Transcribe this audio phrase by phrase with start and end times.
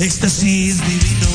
[0.00, 1.33] éxtasis divino.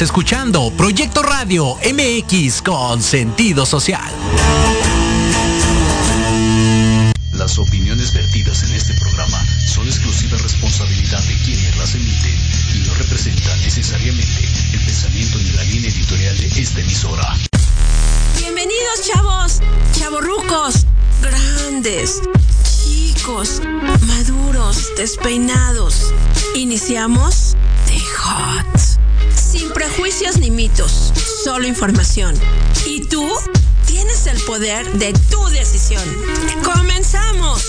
[0.00, 4.10] Estás escuchando Proyecto Radio MX con sentido social.
[7.34, 12.34] Las opiniones vertidas en este programa son exclusiva responsabilidad de quienes las emiten
[12.76, 17.36] y no representan necesariamente el pensamiento ni la línea editorial de esta emisora.
[18.38, 19.60] Bienvenidos chavos,
[19.92, 20.86] chavorrucos,
[21.20, 22.22] grandes,
[22.64, 23.60] chicos,
[24.06, 26.14] maduros, despeinados.
[26.54, 27.54] Iniciamos
[27.86, 28.79] The Hot.
[30.40, 31.12] Ni mitos,
[31.44, 32.34] solo información.
[32.84, 33.28] ¿Y tú?
[33.86, 36.02] Tienes el poder de tu decisión.
[36.64, 37.62] ¡Comenzamos!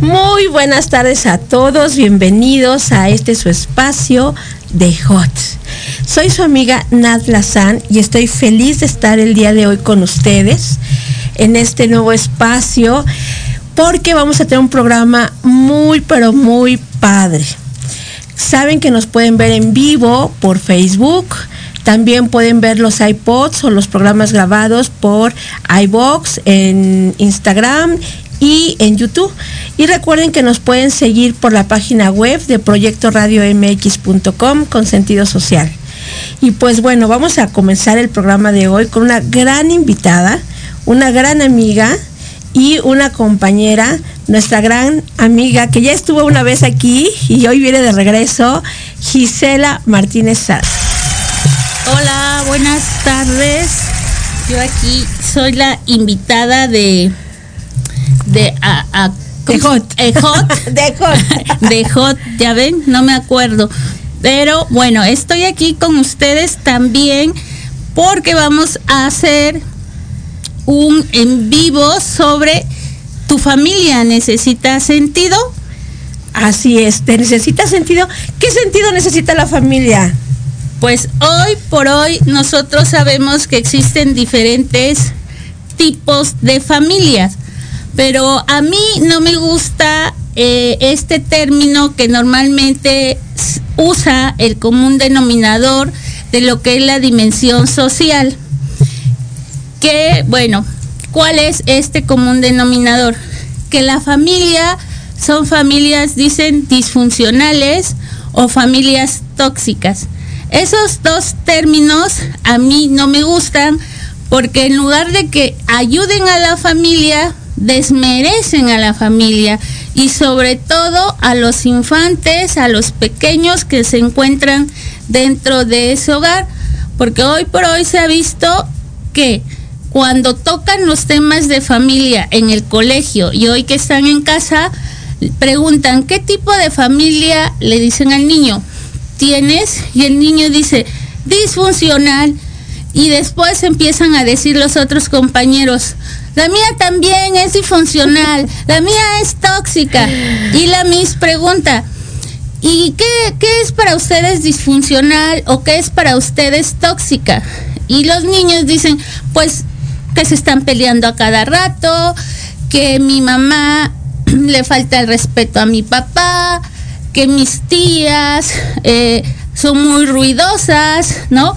[0.00, 4.34] Muy buenas tardes a todos, bienvenidos a este su espacio
[4.70, 5.51] de Hot.
[6.12, 10.02] Soy su amiga Nat Lazán y estoy feliz de estar el día de hoy con
[10.02, 10.78] ustedes
[11.36, 13.02] en este nuevo espacio
[13.74, 17.46] porque vamos a tener un programa muy pero muy padre.
[18.36, 21.34] Saben que nos pueden ver en vivo por Facebook.
[21.82, 25.32] También pueden ver los iPods o los programas grabados por
[25.82, 27.96] iBox en Instagram
[28.38, 29.32] y en YouTube.
[29.78, 35.72] Y recuerden que nos pueden seguir por la página web de proyectoradiomx.com con sentido social.
[36.40, 40.38] Y pues bueno, vamos a comenzar el programa de hoy con una gran invitada,
[40.86, 41.90] una gran amiga
[42.54, 47.80] y una compañera, nuestra gran amiga que ya estuvo una vez aquí y hoy viene
[47.80, 48.62] de regreso,
[49.00, 50.66] Gisela Martínez Saz.
[51.94, 53.68] Hola, buenas tardes.
[54.50, 57.10] Yo aquí soy la invitada de
[58.26, 59.10] de a, a-
[59.46, 59.94] De Hot.
[59.96, 61.18] eh, Hot, De Hot.
[61.60, 63.68] de Hot, ya ven, no me acuerdo.
[64.22, 67.34] Pero bueno, estoy aquí con ustedes también
[67.94, 69.60] porque vamos a hacer
[70.64, 72.64] un en vivo sobre
[73.26, 75.36] tu familia necesita sentido.
[76.34, 78.08] Así es, ¿te necesita sentido?
[78.38, 80.14] ¿Qué sentido necesita la familia?
[80.80, 85.12] Pues hoy por hoy nosotros sabemos que existen diferentes
[85.76, 87.34] tipos de familias,
[87.96, 93.18] pero a mí no me gusta eh, este término que normalmente
[93.76, 95.92] usa el común denominador
[96.30, 98.36] de lo que es la dimensión social.
[99.80, 100.64] Que, bueno,
[101.10, 103.14] ¿cuál es este común denominador?
[103.70, 104.78] Que la familia
[105.20, 107.96] son familias, dicen, disfuncionales
[108.32, 110.06] o familias tóxicas.
[110.50, 112.14] Esos dos términos
[112.44, 113.78] a mí no me gustan
[114.28, 119.58] porque en lugar de que ayuden a la familia, desmerecen a la familia
[119.94, 124.70] y sobre todo a los infantes, a los pequeños que se encuentran
[125.08, 126.46] dentro de ese hogar.
[126.98, 128.48] Porque hoy por hoy se ha visto
[129.12, 129.42] que
[129.90, 134.72] cuando tocan los temas de familia en el colegio y hoy que están en casa,
[135.38, 138.62] preguntan qué tipo de familia le dicen al niño
[139.22, 140.84] tienes y el niño dice
[141.26, 142.34] disfuncional
[142.92, 145.94] y después empiezan a decir los otros compañeros
[146.34, 151.84] la mía también es disfuncional la mía es tóxica y la Miss pregunta
[152.62, 157.42] ¿y qué, qué es para ustedes disfuncional o qué es para ustedes tóxica?
[157.88, 158.98] Y los niños dicen
[159.32, 159.64] pues
[160.14, 162.14] que se están peleando a cada rato
[162.70, 163.92] que mi mamá
[164.26, 166.62] le falta el respeto a mi papá,
[167.12, 168.52] que mis tías
[168.84, 169.22] eh,
[169.54, 171.54] son muy ruidosas, ¿no?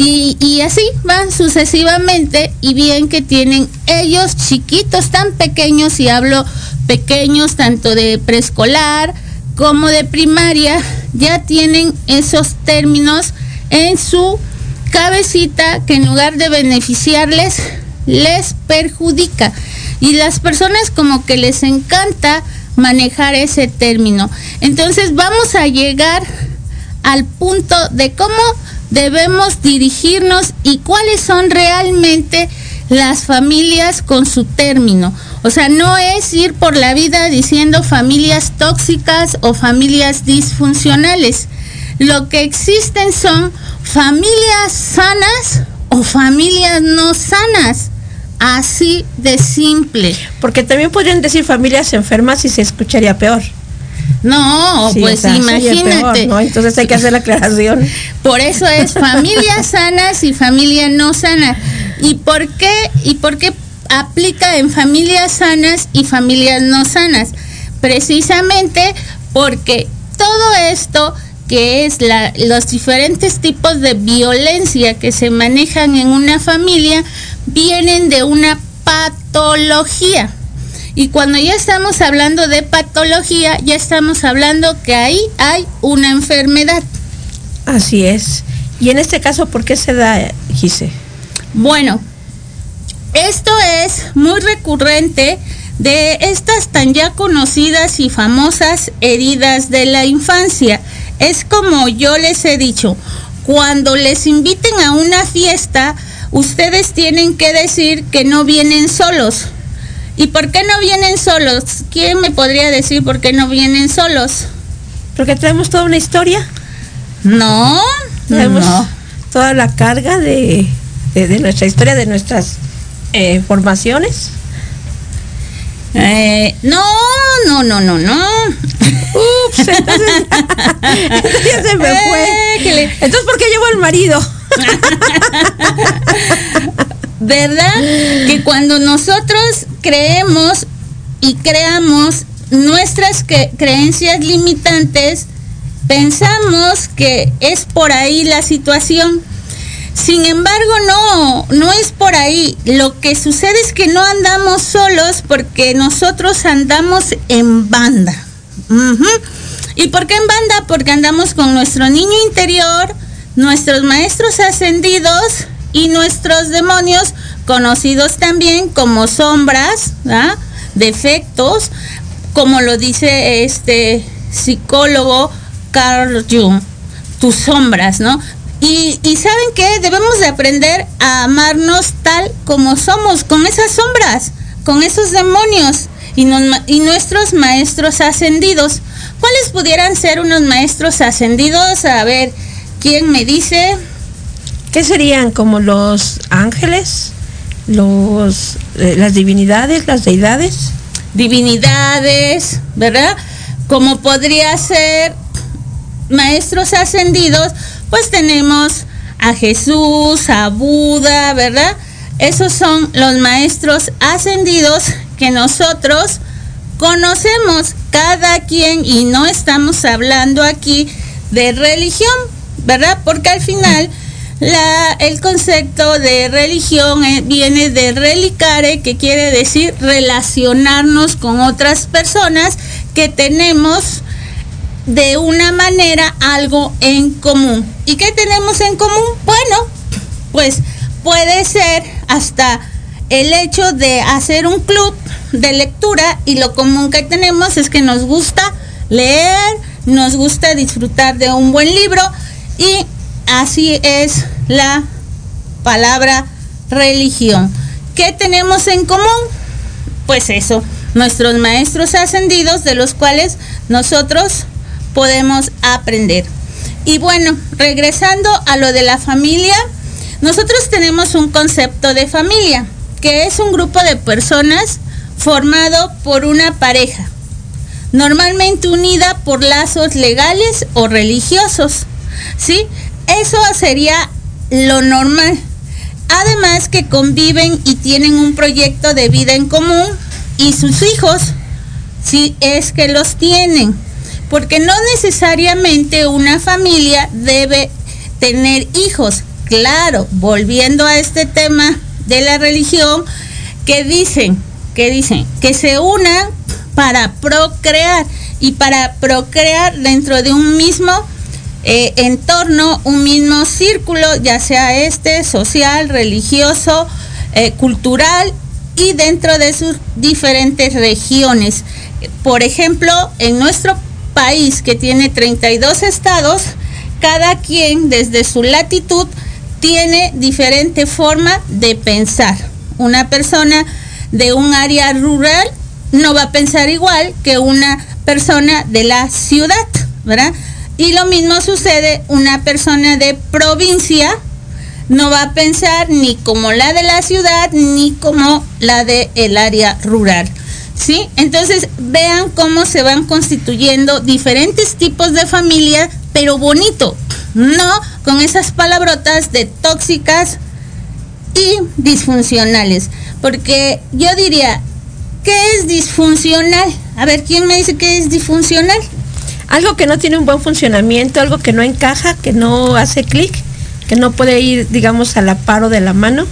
[0.00, 6.44] Y, así van sucesivamente y bien que tienen ellos chiquitos, tan pequeños, y hablo
[6.86, 9.12] pequeños tanto de preescolar
[9.56, 10.80] como de primaria,
[11.14, 13.34] ya tienen esos términos
[13.70, 14.38] en su
[14.92, 17.56] cabecita que en lugar de beneficiarles,
[18.06, 19.52] les perjudica.
[19.98, 22.44] Y las personas como que les encanta
[22.76, 24.30] manejar ese término.
[24.60, 26.22] Entonces vamos a llegar
[27.02, 28.34] al punto de cómo
[28.90, 32.48] debemos dirigirnos y cuáles son realmente
[32.88, 35.12] las familias con su término.
[35.42, 41.48] O sea, no es ir por la vida diciendo familias tóxicas o familias disfuncionales.
[41.98, 47.90] Lo que existen son familias sanas o familias no sanas.
[48.40, 50.16] Así de simple.
[50.40, 53.42] Porque también podrían decir familias enfermas y se escucharía peor.
[54.22, 55.82] No, Sí, pues o sea, imagínate.
[56.12, 56.40] peor, ¿no?
[56.40, 57.88] Entonces hay que hacer la aclaración.
[58.22, 61.56] Por eso es familias sanas y familia no sana.
[62.00, 62.72] ¿Y por qué?
[63.04, 63.52] ¿Y por qué
[63.90, 67.30] aplica en familias sanas y familias no sanas?
[67.80, 68.94] Precisamente
[69.32, 71.14] porque todo esto
[71.48, 77.02] que es la, los diferentes tipos de violencia que se manejan en una familia,
[77.46, 80.30] vienen de una patología.
[80.98, 86.82] Y cuando ya estamos hablando de patología, ya estamos hablando que ahí hay una enfermedad.
[87.66, 88.42] Así es.
[88.80, 90.90] Y en este caso, ¿por qué se da, Gise?
[91.54, 92.00] Bueno,
[93.14, 93.52] esto
[93.84, 95.38] es muy recurrente
[95.78, 100.80] de estas tan ya conocidas y famosas heridas de la infancia.
[101.20, 102.96] Es como yo les he dicho,
[103.46, 105.94] cuando les inviten a una fiesta,
[106.32, 109.46] ustedes tienen que decir que no vienen solos.
[110.18, 111.64] ¿Y por qué no vienen solos?
[111.90, 114.46] ¿Quién me podría decir por qué no vienen solos?
[115.16, 116.46] Porque tenemos toda una historia,
[117.24, 117.80] No,
[118.28, 118.88] tenemos no.
[119.32, 120.66] toda la carga de,
[121.14, 122.56] de- de nuestra historia, de nuestras
[123.12, 124.30] eh, formaciones.
[125.94, 126.82] Eh, no,
[127.46, 128.24] no, no, no, no.
[129.48, 130.12] Ups, entonces,
[130.82, 132.84] entonces ya se me fue.
[133.00, 134.20] Entonces, ¿por qué llevo al marido?
[137.20, 137.74] ¿Verdad?
[138.26, 140.66] Que cuando nosotros creemos
[141.20, 145.26] y creamos nuestras cre- creencias limitantes,
[145.88, 149.20] pensamos que es por ahí la situación.
[149.94, 152.56] Sin embargo, no, no es por ahí.
[152.64, 158.14] Lo que sucede es que no andamos solos porque nosotros andamos en banda.
[159.74, 160.66] ¿Y por qué en banda?
[160.68, 162.94] Porque andamos con nuestro niño interior,
[163.34, 167.14] nuestros maestros ascendidos y nuestros demonios,
[167.46, 169.92] conocidos también como sombras,
[170.74, 171.70] defectos,
[172.32, 175.30] como lo dice este psicólogo
[175.70, 176.60] Carl Jung,
[177.20, 178.20] tus sombras, ¿no?
[178.60, 184.32] Y, saben que debemos de aprender a amarnos tal como somos, con esas sombras,
[184.64, 188.80] con esos demonios y nuestros maestros ascendidos.
[189.20, 191.84] ¿Cuáles pudieran ser unos maestros ascendidos?
[191.84, 192.32] A ver,
[192.80, 193.76] ¿quién me dice?
[194.72, 197.12] ¿Qué serían como los ángeles,
[197.66, 200.72] los eh, las divinidades, las deidades?
[201.14, 203.16] divinidades, ¿verdad?
[203.66, 205.14] Como podría ser
[206.08, 207.52] maestros ascendidos,
[207.90, 208.84] pues tenemos
[209.18, 211.76] a Jesús, a Buda, ¿verdad?
[212.18, 214.84] Esos son los maestros ascendidos
[215.16, 216.20] que nosotros
[216.78, 220.88] conocemos cada quien y no estamos hablando aquí
[221.32, 222.14] de religión,
[222.64, 222.98] ¿verdad?
[223.04, 223.90] Porque al final
[224.40, 232.56] el concepto de religión eh, viene de relicare, que quiere decir relacionarnos con otras personas
[232.94, 234.02] que tenemos
[234.86, 237.66] de una manera algo en común.
[237.84, 239.18] ¿Y qué tenemos en común?
[239.24, 239.66] Bueno,
[240.32, 240.58] pues
[241.02, 242.60] puede ser hasta
[243.10, 244.94] el hecho de hacer un club
[245.32, 248.54] de lectura y lo común que tenemos es que nos gusta
[248.88, 252.02] leer, nos gusta disfrutar de un buen libro
[252.56, 252.86] y
[253.28, 254.82] así es la
[255.62, 256.26] palabra
[256.70, 257.52] religión.
[257.94, 259.06] ¿Qué tenemos en común?
[260.06, 260.62] Pues eso,
[260.94, 263.36] nuestros maestros ascendidos de los cuales
[263.68, 264.44] nosotros
[264.94, 266.24] podemos aprender.
[266.84, 269.54] Y bueno, regresando a lo de la familia,
[270.20, 272.66] nosotros tenemos un concepto de familia,
[273.00, 274.78] que es un grupo de personas
[275.16, 277.08] formado por una pareja,
[277.92, 281.86] normalmente unida por lazos legales o religiosos.
[282.36, 282.66] ¿Sí?
[283.08, 284.10] Eso sería
[284.50, 285.38] lo normal.
[286.08, 289.86] Además que conviven y tienen un proyecto de vida en común
[290.36, 291.22] y sus hijos,
[292.04, 293.74] si es que los tienen.
[294.30, 297.70] Porque no necesariamente una familia debe
[298.18, 299.22] tener hijos.
[299.44, 303.04] Claro, volviendo a este tema de la religión,
[303.64, 304.42] que dicen,
[304.74, 306.30] que dicen, que se unan
[306.74, 308.06] para procrear
[308.40, 310.92] y para procrear dentro de un mismo
[311.70, 316.88] eh, entorno, un mismo círculo, ya sea este social, religioso,
[317.34, 318.32] eh, cultural
[318.74, 321.64] y dentro de sus diferentes regiones.
[322.22, 323.76] Por ejemplo, en nuestro
[324.14, 326.40] país que tiene 32 estados,
[327.02, 329.06] cada quien desde su latitud
[329.60, 332.34] tiene diferente forma de pensar.
[332.78, 333.66] Una persona
[334.10, 335.50] de un área rural
[335.92, 339.68] no va a pensar igual que una persona de la ciudad,
[340.04, 340.32] ¿verdad?
[340.78, 344.16] Y lo mismo sucede una persona de provincia
[344.88, 349.36] no va a pensar ni como la de la ciudad ni como la de el
[349.36, 350.28] área rural.
[350.74, 351.08] ¿Sí?
[351.16, 356.96] Entonces vean cómo se van constituyendo diferentes tipos de familia, pero bonito,
[357.34, 360.38] no con esas palabrotas de tóxicas
[361.34, 362.90] y disfuncionales.
[363.20, 364.62] Porque yo diría,
[365.24, 366.72] ¿qué es disfuncional?
[366.96, 368.78] A ver, ¿quién me dice qué es disfuncional?
[369.48, 373.34] Algo que no tiene un buen funcionamiento, algo que no encaja, que no hace clic,
[373.88, 376.26] que no puede ir, digamos, a la par o de la mano.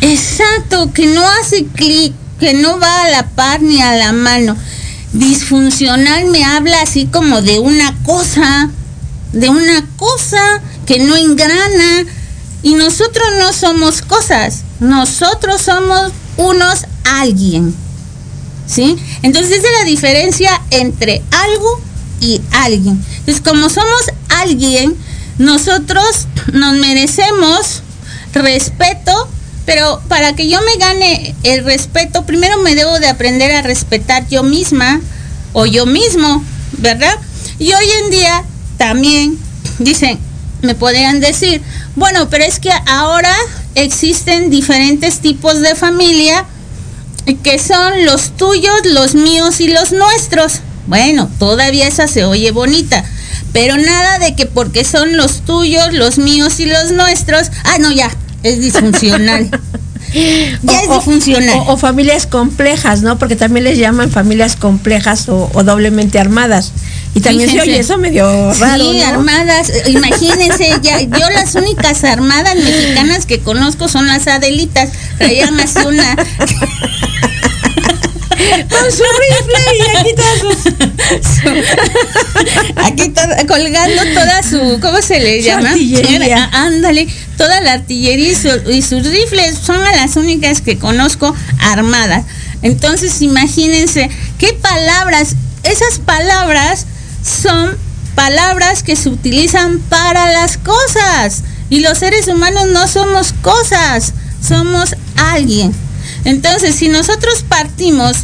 [0.00, 4.56] Exacto, que no hace clic, que no va a la par ni a la mano.
[5.12, 8.70] Disfuncional me habla así como de una cosa,
[9.32, 12.06] de una cosa que no engrana.
[12.62, 17.74] Y nosotros no somos cosas, nosotros somos unos alguien.
[18.66, 18.96] ¿Sí?
[19.22, 21.87] Entonces esa es la diferencia entre algo
[22.20, 23.02] y alguien.
[23.20, 24.96] Entonces como somos alguien,
[25.38, 27.82] nosotros nos merecemos
[28.32, 29.28] respeto,
[29.64, 34.26] pero para que yo me gane el respeto, primero me debo de aprender a respetar
[34.28, 35.00] yo misma
[35.52, 36.44] o yo mismo,
[36.78, 37.16] ¿verdad?
[37.58, 38.44] Y hoy en día
[38.76, 39.38] también
[39.78, 40.18] dicen,
[40.62, 41.62] me podrían decir,
[41.96, 43.34] bueno, pero es que ahora
[43.74, 46.46] existen diferentes tipos de familia
[47.42, 50.60] que son los tuyos, los míos y los nuestros.
[50.88, 53.04] Bueno, todavía esa se oye bonita,
[53.52, 57.92] pero nada de que porque son los tuyos, los míos y los nuestros, ah, no,
[57.92, 58.10] ya,
[58.42, 59.50] es disfuncional.
[60.62, 61.58] ya es O- disfuncional.
[61.58, 63.18] O, o familias complejas, ¿no?
[63.18, 66.72] Porque también les llaman familias complejas o, o doblemente armadas.
[67.14, 68.90] Y también se oye eso medio raro.
[68.90, 69.06] Sí, ¿no?
[69.06, 69.70] armadas.
[69.88, 74.90] Imagínense, ya, yo las únicas armadas mexicanas que conozco son las Adelitas.
[75.18, 76.16] Traían así una.
[78.68, 80.72] Con su rifle y aquí todas sus-
[82.76, 84.78] Aquí to- colgando toda su.
[84.80, 85.70] ¿Cómo se le llama?
[85.70, 86.50] artillería.
[86.52, 90.78] Ah, Ándale, toda la artillería y, su- y sus rifles son a las únicas que
[90.78, 92.24] conozco armadas.
[92.62, 95.34] Entonces, imagínense qué palabras.
[95.62, 96.86] Esas palabras
[97.24, 97.76] son
[98.14, 101.42] palabras que se utilizan para las cosas.
[101.70, 104.14] Y los seres humanos no somos cosas,
[104.46, 105.72] somos alguien.
[106.24, 108.16] Entonces, si nosotros partimos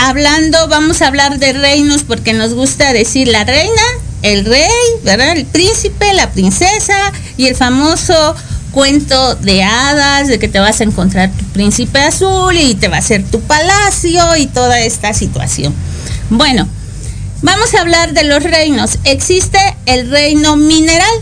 [0.00, 3.82] hablando, vamos a hablar de reinos porque nos gusta decir la reina,
[4.22, 4.70] el rey,
[5.04, 5.36] ¿verdad?
[5.36, 8.34] El príncipe, la princesa y el famoso
[8.72, 12.96] cuento de hadas de que te vas a encontrar tu príncipe azul y te va
[12.96, 15.74] a hacer tu palacio y toda esta situación.
[16.30, 16.66] Bueno,
[17.42, 18.98] vamos a hablar de los reinos.
[19.04, 21.14] Existe el reino mineral,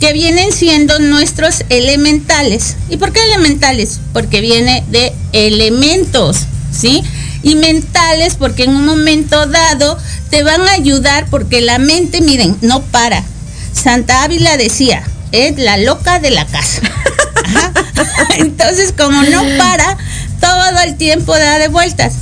[0.00, 2.74] que vienen siendo nuestros elementales.
[2.88, 4.00] ¿Y por qué elementales?
[4.14, 6.38] Porque viene de elementos,
[6.72, 7.02] ¿sí?
[7.42, 9.98] Y mentales porque en un momento dado
[10.30, 13.24] te van a ayudar porque la mente, miren, no para.
[13.72, 15.02] Santa Ávila decía,
[15.32, 16.82] es la loca de la casa.
[17.44, 17.72] Ajá.
[18.38, 19.96] Entonces, como no para,
[20.40, 22.14] todo el tiempo da de vueltas.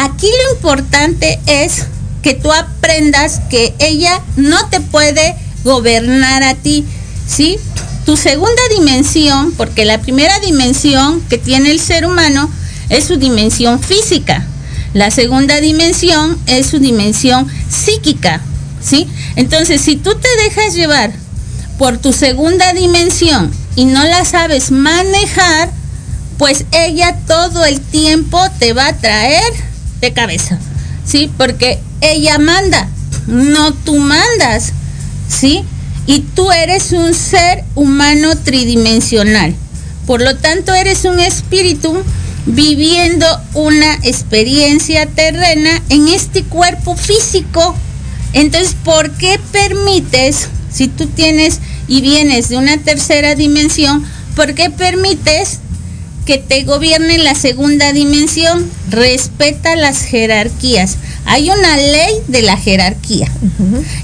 [0.00, 1.84] Aquí lo importante es
[2.22, 6.84] que tú aprendas que ella no te puede gobernar a ti,
[7.26, 7.58] ¿sí?
[8.06, 12.50] Tu segunda dimensión, porque la primera dimensión que tiene el ser humano
[12.92, 14.46] es su dimensión física.
[14.92, 18.42] La segunda dimensión es su dimensión psíquica,
[18.82, 19.08] ¿sí?
[19.36, 21.10] Entonces, si tú te dejas llevar
[21.78, 25.70] por tu segunda dimensión y no la sabes manejar,
[26.36, 29.52] pues ella todo el tiempo te va a traer
[30.02, 30.58] de cabeza,
[31.06, 31.30] ¿sí?
[31.38, 32.88] Porque ella manda,
[33.26, 34.74] no tú mandas,
[35.28, 35.64] ¿sí?
[36.06, 39.54] Y tú eres un ser humano tridimensional.
[40.06, 42.02] Por lo tanto, eres un espíritu
[42.46, 47.76] viviendo una experiencia terrena en este cuerpo físico.
[48.32, 54.70] Entonces, ¿por qué permites, si tú tienes y vienes de una tercera dimensión, ¿por qué
[54.70, 55.60] permites
[56.24, 58.68] que te gobierne la segunda dimensión?
[58.88, 60.96] Respeta las jerarquías.
[61.24, 63.30] Hay una ley de la jerarquía.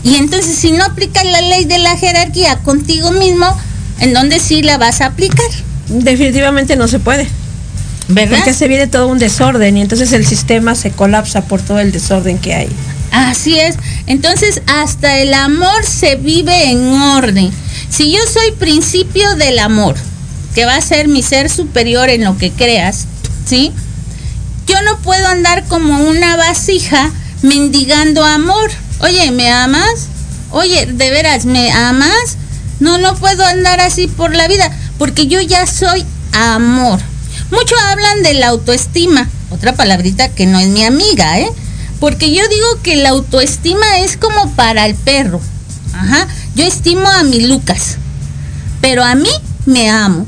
[0.05, 3.47] Y entonces, si no aplicas la ley de la jerarquía contigo mismo,
[4.01, 5.51] ¿en dónde sí la vas a aplicar?
[5.89, 7.26] Definitivamente no se puede.
[8.09, 8.39] ¿Verdad?
[8.39, 11.93] Porque se viene todo un desorden y entonces el sistema se colapsa por todo el
[11.93, 12.69] desorden que hay.
[13.11, 13.77] Así es.
[14.07, 17.51] Entonces, hasta el amor se vive en orden.
[17.91, 19.97] Si yo soy principio del amor,
[20.55, 23.07] que va a ser mi ser superior en lo que creas,
[23.47, 23.73] ¿sí?
[24.67, 27.11] Yo no puedo andar como una vasija
[27.43, 28.71] mendigando amor.
[29.01, 30.09] Oye, ¿me amas?
[30.51, 32.37] Oye, ¿de veras me amas?
[32.81, 37.01] No, no puedo andar así por la vida, porque yo ya soy amor.
[37.51, 41.51] Mucho hablan de la autoestima, otra palabrita que no es mi amiga, ¿eh?
[42.01, 45.41] Porque yo digo que la autoestima es como para el perro.
[45.93, 46.28] Ajá.
[46.55, 47.97] Yo estimo a mi Lucas,
[48.80, 49.30] pero a mí
[49.66, 50.26] me amo.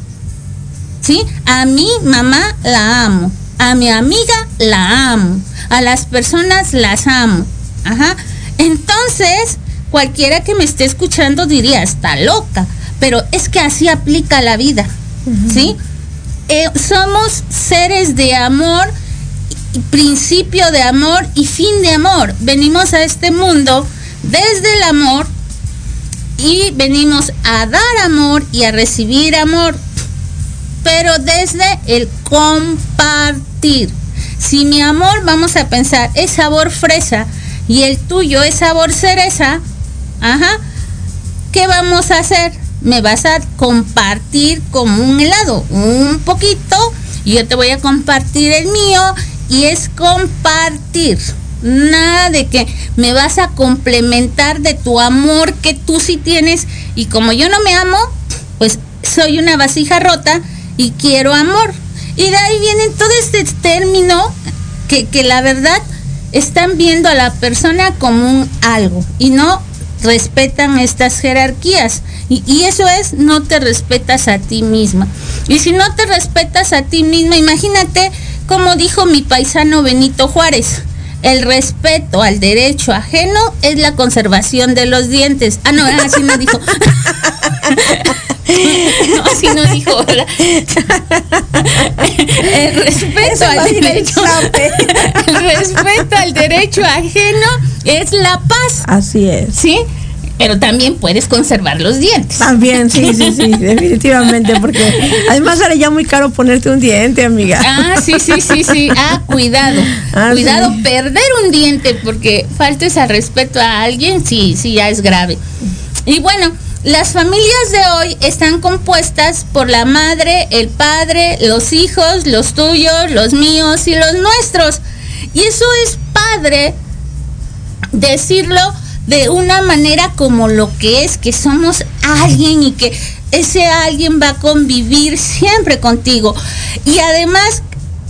[1.00, 1.22] ¿Sí?
[1.46, 3.32] A mi mamá la amo.
[3.58, 5.40] A mi amiga la amo.
[5.68, 7.46] A las personas las amo.
[7.84, 8.16] Ajá.
[8.58, 9.58] Entonces,
[9.90, 12.66] cualquiera que me esté escuchando diría, está loca.
[12.98, 14.86] Pero es que así aplica la vida.
[15.52, 15.76] ¿Sí?
[16.52, 18.92] Eh, somos seres de amor
[19.90, 22.34] principio de amor y fin de amor.
[22.40, 23.86] Venimos a este mundo
[24.24, 25.26] desde el amor
[26.38, 29.76] y venimos a dar amor y a recibir amor,
[30.82, 33.90] pero desde el compartir.
[34.38, 37.26] Si mi amor, vamos a pensar, es sabor fresa
[37.68, 39.60] y el tuyo es sabor cereza,
[41.52, 42.59] ¿qué vamos a hacer?
[42.82, 46.76] Me vas a compartir como un helado, un poquito,
[47.24, 49.02] y yo te voy a compartir el mío,
[49.48, 51.18] y es compartir.
[51.62, 57.06] Nada de que me vas a complementar de tu amor que tú sí tienes, y
[57.06, 57.98] como yo no me amo,
[58.58, 60.40] pues soy una vasija rota
[60.76, 61.72] y quiero amor.
[62.16, 64.32] Y de ahí viene todo este término
[64.88, 65.80] que, que la verdad
[66.32, 69.60] están viendo a la persona como un algo y no
[70.02, 72.02] respetan estas jerarquías.
[72.28, 75.08] Y, y, eso es, no te respetas a ti misma.
[75.48, 78.10] Y si no te respetas a ti misma, imagínate
[78.46, 80.82] como dijo mi paisano Benito Juárez.
[81.22, 85.60] El respeto al derecho ajeno es la conservación de los dientes.
[85.64, 86.58] Ah, no, así no dijo.
[89.16, 90.04] no, así no dijo.
[90.04, 90.26] ¿verdad?
[92.52, 94.22] El respeto al derecho.
[95.26, 97.46] El respeto al derecho ajeno
[97.84, 98.82] es la paz.
[98.86, 99.54] Así es.
[99.54, 99.80] ¿Sí?
[100.38, 102.38] Pero también puedes conservar los dientes.
[102.38, 104.80] También, sí, sí, sí, definitivamente, porque
[105.28, 107.60] además sale ya muy caro ponerte un diente, amiga.
[107.62, 108.88] Ah, sí, sí, sí, sí.
[108.96, 109.82] Ah, cuidado.
[110.14, 110.82] Ah, cuidado, sí.
[110.82, 115.36] perder un diente porque faltes al respeto a alguien, sí, sí, ya es grave.
[116.06, 116.52] Y bueno,
[116.84, 123.10] las familias de hoy están compuestas por la madre, el padre, los hijos, los tuyos,
[123.10, 124.80] los míos y los nuestros.
[125.34, 126.74] Y eso es padre
[127.92, 128.60] decirlo
[129.06, 132.98] de una manera como lo que es, que somos alguien y que
[133.30, 136.34] ese alguien va a convivir siempre contigo.
[136.86, 137.62] Y además,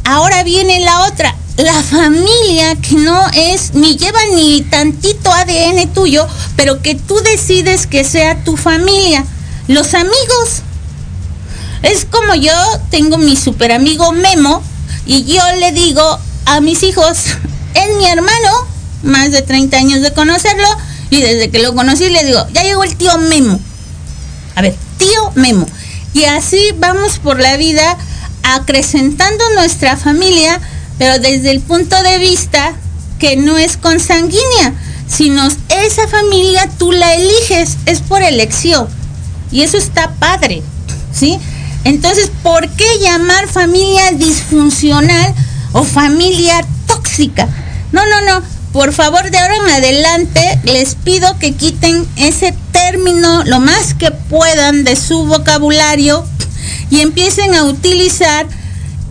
[0.04, 6.26] ahora viene la otra, la familia que no es, ni lleva ni tantito ADN tuyo,
[6.56, 9.24] pero que tú decides que sea tu familia.
[9.68, 10.62] Los amigos.
[11.82, 12.52] Es como yo
[12.90, 14.62] tengo mi super amigo Memo
[15.06, 17.18] y yo le digo a mis hijos,
[17.74, 18.50] es mi hermano,
[19.02, 20.68] más de 30 años de conocerlo,
[21.10, 23.58] y desde que lo conocí le digo, ya llegó el tío Memo.
[24.54, 25.66] A ver, tío Memo.
[26.12, 27.96] Y así vamos por la vida
[28.42, 30.60] acrecentando nuestra familia,
[31.00, 32.74] pero desde el punto de vista
[33.18, 34.74] que no es consanguínea,
[35.08, 38.86] sino esa familia tú la eliges, es por elección.
[39.50, 40.62] Y eso está padre,
[41.10, 41.38] ¿sí?
[41.84, 45.34] Entonces, ¿por qué llamar familia disfuncional
[45.72, 47.48] o familia tóxica?
[47.92, 48.42] No, no, no.
[48.74, 54.10] Por favor, de ahora en adelante les pido que quiten ese término lo más que
[54.10, 56.26] puedan de su vocabulario
[56.90, 58.46] y empiecen a utilizar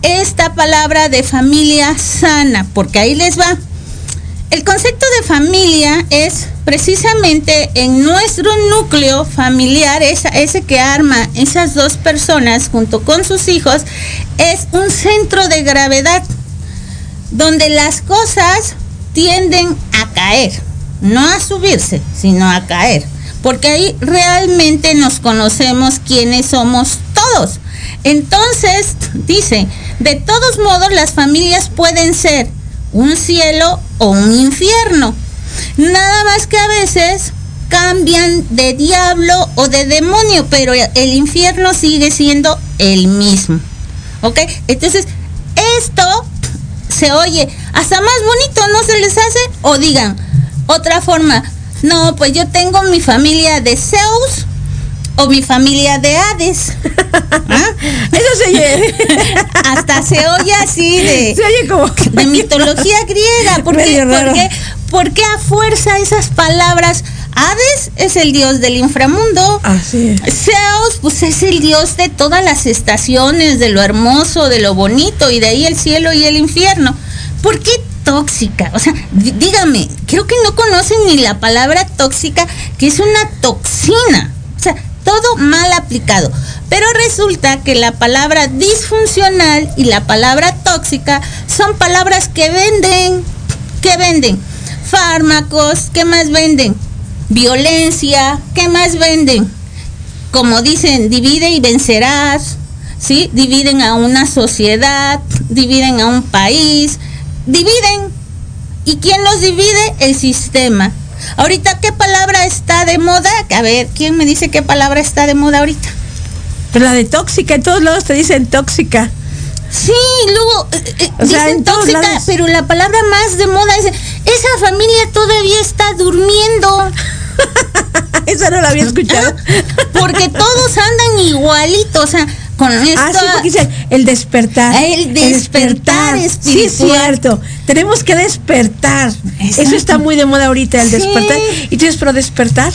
[0.02, 3.56] esta palabra de familia sana, porque ahí les va.
[4.50, 11.74] El concepto de familia es precisamente en nuestro núcleo familiar, esa, ese que arma esas
[11.74, 13.82] dos personas junto con sus hijos,
[14.38, 16.22] es un centro de gravedad
[17.30, 18.74] donde las cosas
[19.12, 20.52] tienden a caer,
[21.00, 23.04] no a subirse, sino a caer,
[23.42, 26.98] porque ahí realmente nos conocemos quiénes somos
[28.04, 28.96] Entonces,
[29.26, 29.66] dice,
[29.98, 32.48] de todos modos las familias pueden ser
[32.92, 35.14] un cielo o un infierno.
[35.76, 37.32] Nada más que a veces
[37.68, 43.60] cambian de diablo o de demonio, pero el infierno sigue siendo el mismo.
[44.22, 44.38] ¿Ok?
[44.66, 45.06] Entonces,
[45.78, 46.24] esto
[46.88, 49.38] se oye hasta más bonito, ¿no se les hace?
[49.62, 50.16] O digan,
[50.66, 51.42] otra forma,
[51.82, 54.46] no, pues yo tengo mi familia de Zeus
[55.22, 56.72] o mi familia de Hades.
[57.48, 57.70] ¿Ah?
[58.12, 58.94] Eso se oye,
[59.64, 63.62] Hasta se oye así de, se oye como que- de mitología griega.
[63.64, 64.32] ¿Por qué, Medio raro.
[64.32, 64.50] por qué-
[64.90, 67.04] por qué a fuerza esas palabras?
[67.34, 69.60] Hades es el dios del inframundo.
[69.62, 70.34] Así es.
[70.44, 75.30] Zeus, pues es el dios de todas las estaciones, de lo hermoso, de lo bonito,
[75.30, 76.94] y de ahí el cielo y el infierno.
[77.40, 77.70] ¿Por qué
[78.04, 78.70] tóxica?
[78.74, 82.46] O sea, dí- dígame, creo que no conocen ni la palabra tóxica,
[82.78, 84.34] que es una toxina.
[85.10, 86.30] Todo mal aplicado.
[86.68, 93.24] Pero resulta que la palabra disfuncional y la palabra tóxica son palabras que venden.
[93.82, 94.38] ¿Qué venden?
[94.88, 96.76] Fármacos, ¿qué más venden?
[97.28, 99.50] Violencia, ¿qué más venden?
[100.30, 102.56] como dicen, divide y vencerás,
[102.98, 103.30] ¿sí?
[103.32, 106.98] Dividen a una sociedad, dividen a un país,
[107.46, 108.12] dividen.
[108.84, 109.94] ¿Y quién los divide?
[109.98, 110.92] El sistema.
[111.36, 113.30] Ahorita, ¿qué palabra está de moda?
[113.56, 115.88] A ver, ¿quién me dice qué palabra está de moda ahorita?
[116.72, 119.10] Pero la de tóxica, en todos lados te dicen tóxica.
[119.70, 119.92] Sí,
[120.32, 122.22] luego eh, eh, O sea, dicen tóxica, lados.
[122.26, 126.90] pero la palabra más de moda es esa familia todavía está durmiendo
[128.26, 129.34] Esa no la había escuchado.
[129.98, 132.26] porque todos andan igualitos, o sea,
[132.60, 134.74] con esto Ah, sí, porque dice el despertar.
[134.84, 137.40] El despertar Sí, es cierto.
[137.64, 139.10] Tenemos que despertar.
[139.40, 140.96] Eso está muy de moda ahorita, el Sí.
[140.96, 141.38] despertar.
[141.70, 142.70] ¿Y tienes pro despertar?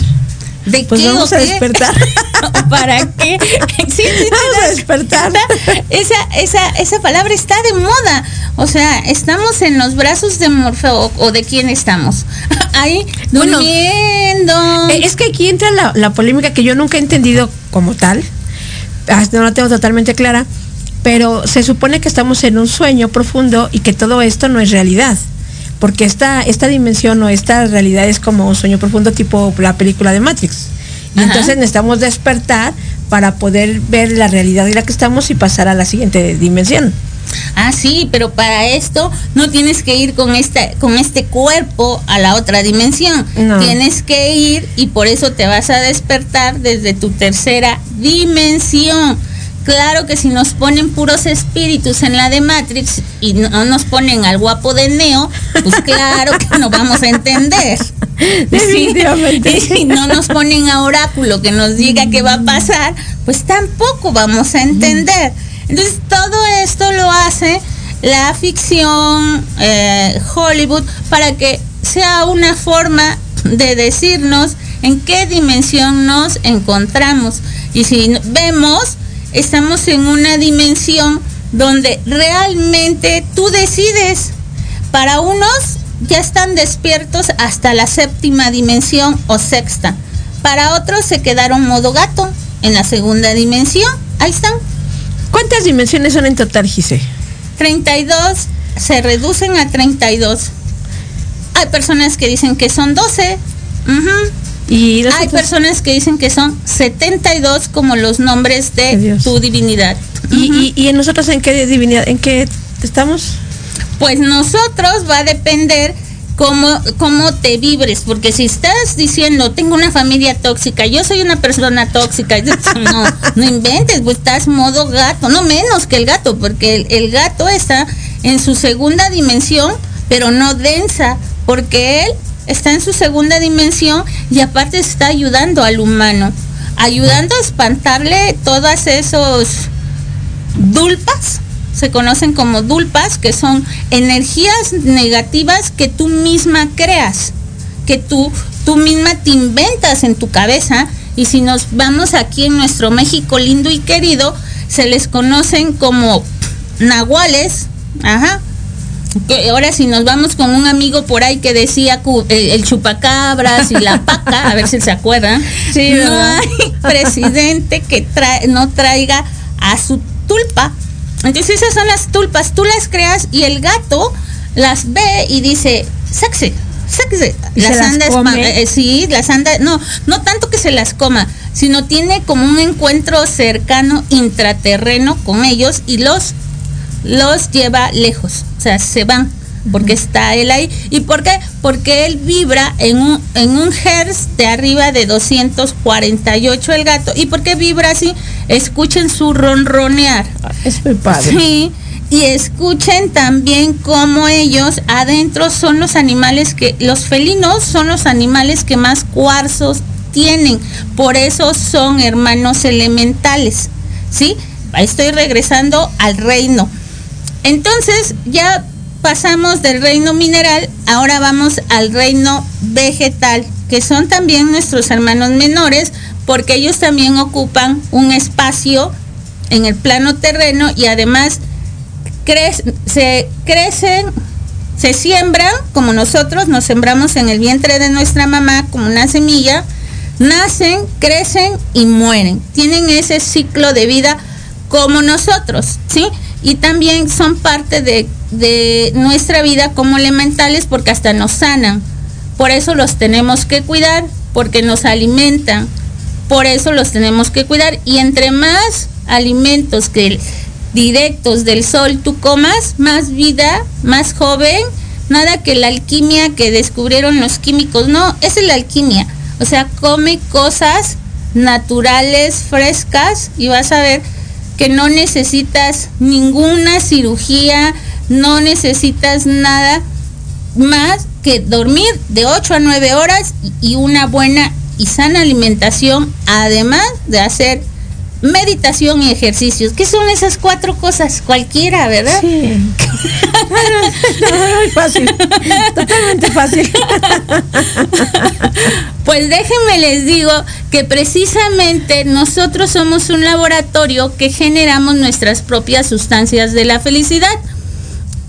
[0.66, 1.94] ¿De Pues qué vamos o a despertar.
[2.70, 3.38] ¿Para qué?
[3.78, 5.32] Sí, sí, te Vamos a despertar.
[5.92, 8.24] Esa, esa, esa palabra está de moda.
[8.56, 12.26] O sea, estamos en los brazos de Morfeo o de quién estamos.
[12.74, 14.90] Ahí Bueno, durmiendo.
[14.90, 18.24] Eh, Es que aquí entra la, la polémica que yo nunca he entendido como tal.
[19.32, 20.46] No la tengo totalmente clara.
[21.04, 24.72] Pero se supone que estamos en un sueño profundo y que todo esto no es
[24.72, 25.18] realidad.
[25.80, 30.12] Porque esta, esta dimensión o esta realidad es como un sueño profundo tipo la película
[30.12, 30.68] de Matrix.
[31.16, 31.28] Y Ajá.
[31.28, 32.74] entonces necesitamos despertar
[33.10, 36.92] para poder ver la realidad en la que estamos y pasar a la siguiente dimensión.
[37.56, 42.20] Ah, sí, pero para esto no tienes que ir con esta, con este cuerpo a
[42.20, 43.26] la otra dimensión.
[43.38, 43.60] No.
[43.60, 49.18] Tienes que ir y por eso te vas a despertar desde tu tercera dimensión.
[49.66, 54.24] Claro que si nos ponen puros espíritus en la de Matrix y no nos ponen
[54.24, 55.30] al guapo de Neo,
[55.64, 57.80] pues claro que no vamos a entender.
[58.50, 59.50] Definitivamente.
[59.58, 62.94] Y si no nos ponen a oráculo que nos diga qué va a pasar,
[63.26, 65.34] pues tampoco vamos a entender.
[65.68, 67.62] Entonces todo esto lo hace
[68.02, 74.52] la ficción eh, Hollywood para que sea una forma de decirnos
[74.82, 77.42] en qué dimensión nos encontramos.
[77.74, 78.98] Y si vemos,
[79.34, 81.22] estamos en una dimensión
[81.52, 84.32] donde realmente tú decides.
[84.92, 85.78] Para unos
[86.08, 89.96] ya están despiertos hasta la séptima dimensión o sexta.
[90.42, 92.30] Para otros se quedaron modo gato
[92.62, 93.92] en la segunda dimensión.
[94.20, 94.54] Ahí están.
[95.32, 97.00] ¿Cuántas dimensiones son en total, Gise?
[97.58, 98.16] 32
[98.78, 100.50] se reducen a 32.
[101.56, 103.38] Hay personas que dicen que son 12.
[103.88, 104.10] Ujú.
[104.68, 109.24] Y Hay personas que dicen que son 72 como los nombres de Dios.
[109.24, 109.96] tu divinidad.
[110.32, 112.48] ¿Y, y, y en nosotros en qué divinidad, en qué
[112.82, 113.36] estamos?
[114.00, 115.94] Pues nosotros va a depender
[116.36, 116.68] cómo,
[116.98, 121.90] cómo te vibres, porque si estás diciendo, tengo una familia tóxica, yo soy una persona
[121.90, 122.36] tóxica,
[122.76, 123.04] no,
[123.36, 127.88] no inventes, estás modo gato, no menos que el gato, porque el, el gato está
[128.24, 129.74] en su segunda dimensión,
[130.10, 132.12] pero no densa, porque él
[132.48, 136.32] está en su segunda dimensión y aparte está ayudando al humano,
[136.78, 139.70] ayudando a espantarle todas esos
[140.58, 141.40] dulpas,
[141.76, 147.34] se conocen como dulpas, que son energías negativas que tú misma creas,
[147.86, 148.32] que tú,
[148.66, 150.88] tú misma te inventas en tu cabeza.
[151.18, 154.36] Y si nos vamos aquí en nuestro México lindo y querido,
[154.68, 156.24] se les conocen como
[156.80, 157.68] nahuales,
[158.04, 158.42] ajá.
[159.30, 163.76] Que ahora si nos vamos con un amigo por ahí que decía el, chupacabras y
[163.76, 165.42] la paca, a ver si se acuerdan.
[165.74, 169.24] Sí, no hay presidente que trae, no traiga
[169.60, 170.74] a su tulpa.
[171.24, 174.14] Entonces esas son las tulpas, tú las creas y el gato
[174.56, 176.54] las ve y dice, sexy,
[176.90, 177.34] sexy.
[177.56, 180.94] ¿Y se Las las anda eh, sí, las anda, no, no tanto que se las
[180.94, 186.34] coma, sino tiene como un encuentro cercano intraterreno con ellos y los
[187.04, 189.32] los lleva lejos, o sea, se van
[189.72, 190.70] porque está él ahí.
[190.90, 191.32] ¿Y por qué?
[191.62, 197.14] Porque él vibra en un, en un hertz de arriba de 248 el gato.
[197.16, 198.14] ¿Y por qué vibra así?
[198.48, 200.26] Escuchen su ronronear.
[200.64, 201.32] Es muy padre.
[201.32, 201.72] Sí,
[202.10, 208.64] y escuchen también cómo ellos adentro son los animales que, los felinos son los animales
[208.64, 209.80] que más cuarzos
[210.12, 210.60] tienen,
[210.96, 213.70] por eso son hermanos elementales,
[214.12, 214.38] ¿sí?
[214.78, 216.70] Estoy regresando al reino.
[217.44, 218.64] Entonces ya
[219.02, 225.92] pasamos del reino mineral, ahora vamos al reino vegetal, que son también nuestros hermanos menores,
[226.26, 228.92] porque ellos también ocupan un espacio
[229.50, 231.40] en el plano terreno y además
[232.26, 234.08] cre- se crecen,
[234.78, 239.64] se siembran como nosotros, nos sembramos en el vientre de nuestra mamá como una semilla,
[240.20, 242.40] nacen, crecen y mueren.
[242.54, 244.18] Tienen ese ciclo de vida
[244.70, 246.08] como nosotros, ¿sí?
[246.42, 251.82] Y también son parte de, de nuestra vida como elementales porque hasta nos sanan.
[252.38, 255.68] Por eso los tenemos que cuidar, porque nos alimentan.
[256.28, 257.80] Por eso los tenemos que cuidar.
[257.86, 259.92] Y entre más alimentos
[260.74, 264.62] directos del sol tú comas, más vida, más joven.
[265.10, 267.88] Nada que la alquimia que descubrieron los químicos.
[267.88, 269.08] No, esa es la alquimia.
[269.40, 270.98] O sea, come cosas
[271.36, 274.02] naturales, frescas y vas a ver
[274.58, 277.74] que no necesitas ninguna cirugía,
[278.10, 279.82] no necesitas nada
[280.56, 286.86] más que dormir de 8 a 9 horas y una buena y sana alimentación, además
[287.08, 287.62] de hacer
[288.22, 289.74] meditación y ejercicios.
[289.74, 291.22] ¿Qué son esas cuatro cosas?
[291.26, 292.20] Cualquiera, ¿verdad?
[292.22, 292.28] Sí.
[294.58, 295.06] Muy fácil.
[295.76, 296.72] Totalmente fácil.
[299.04, 300.32] Pues déjenme les digo
[300.72, 307.30] que precisamente nosotros somos un laboratorio que generamos nuestras propias sustancias de la felicidad.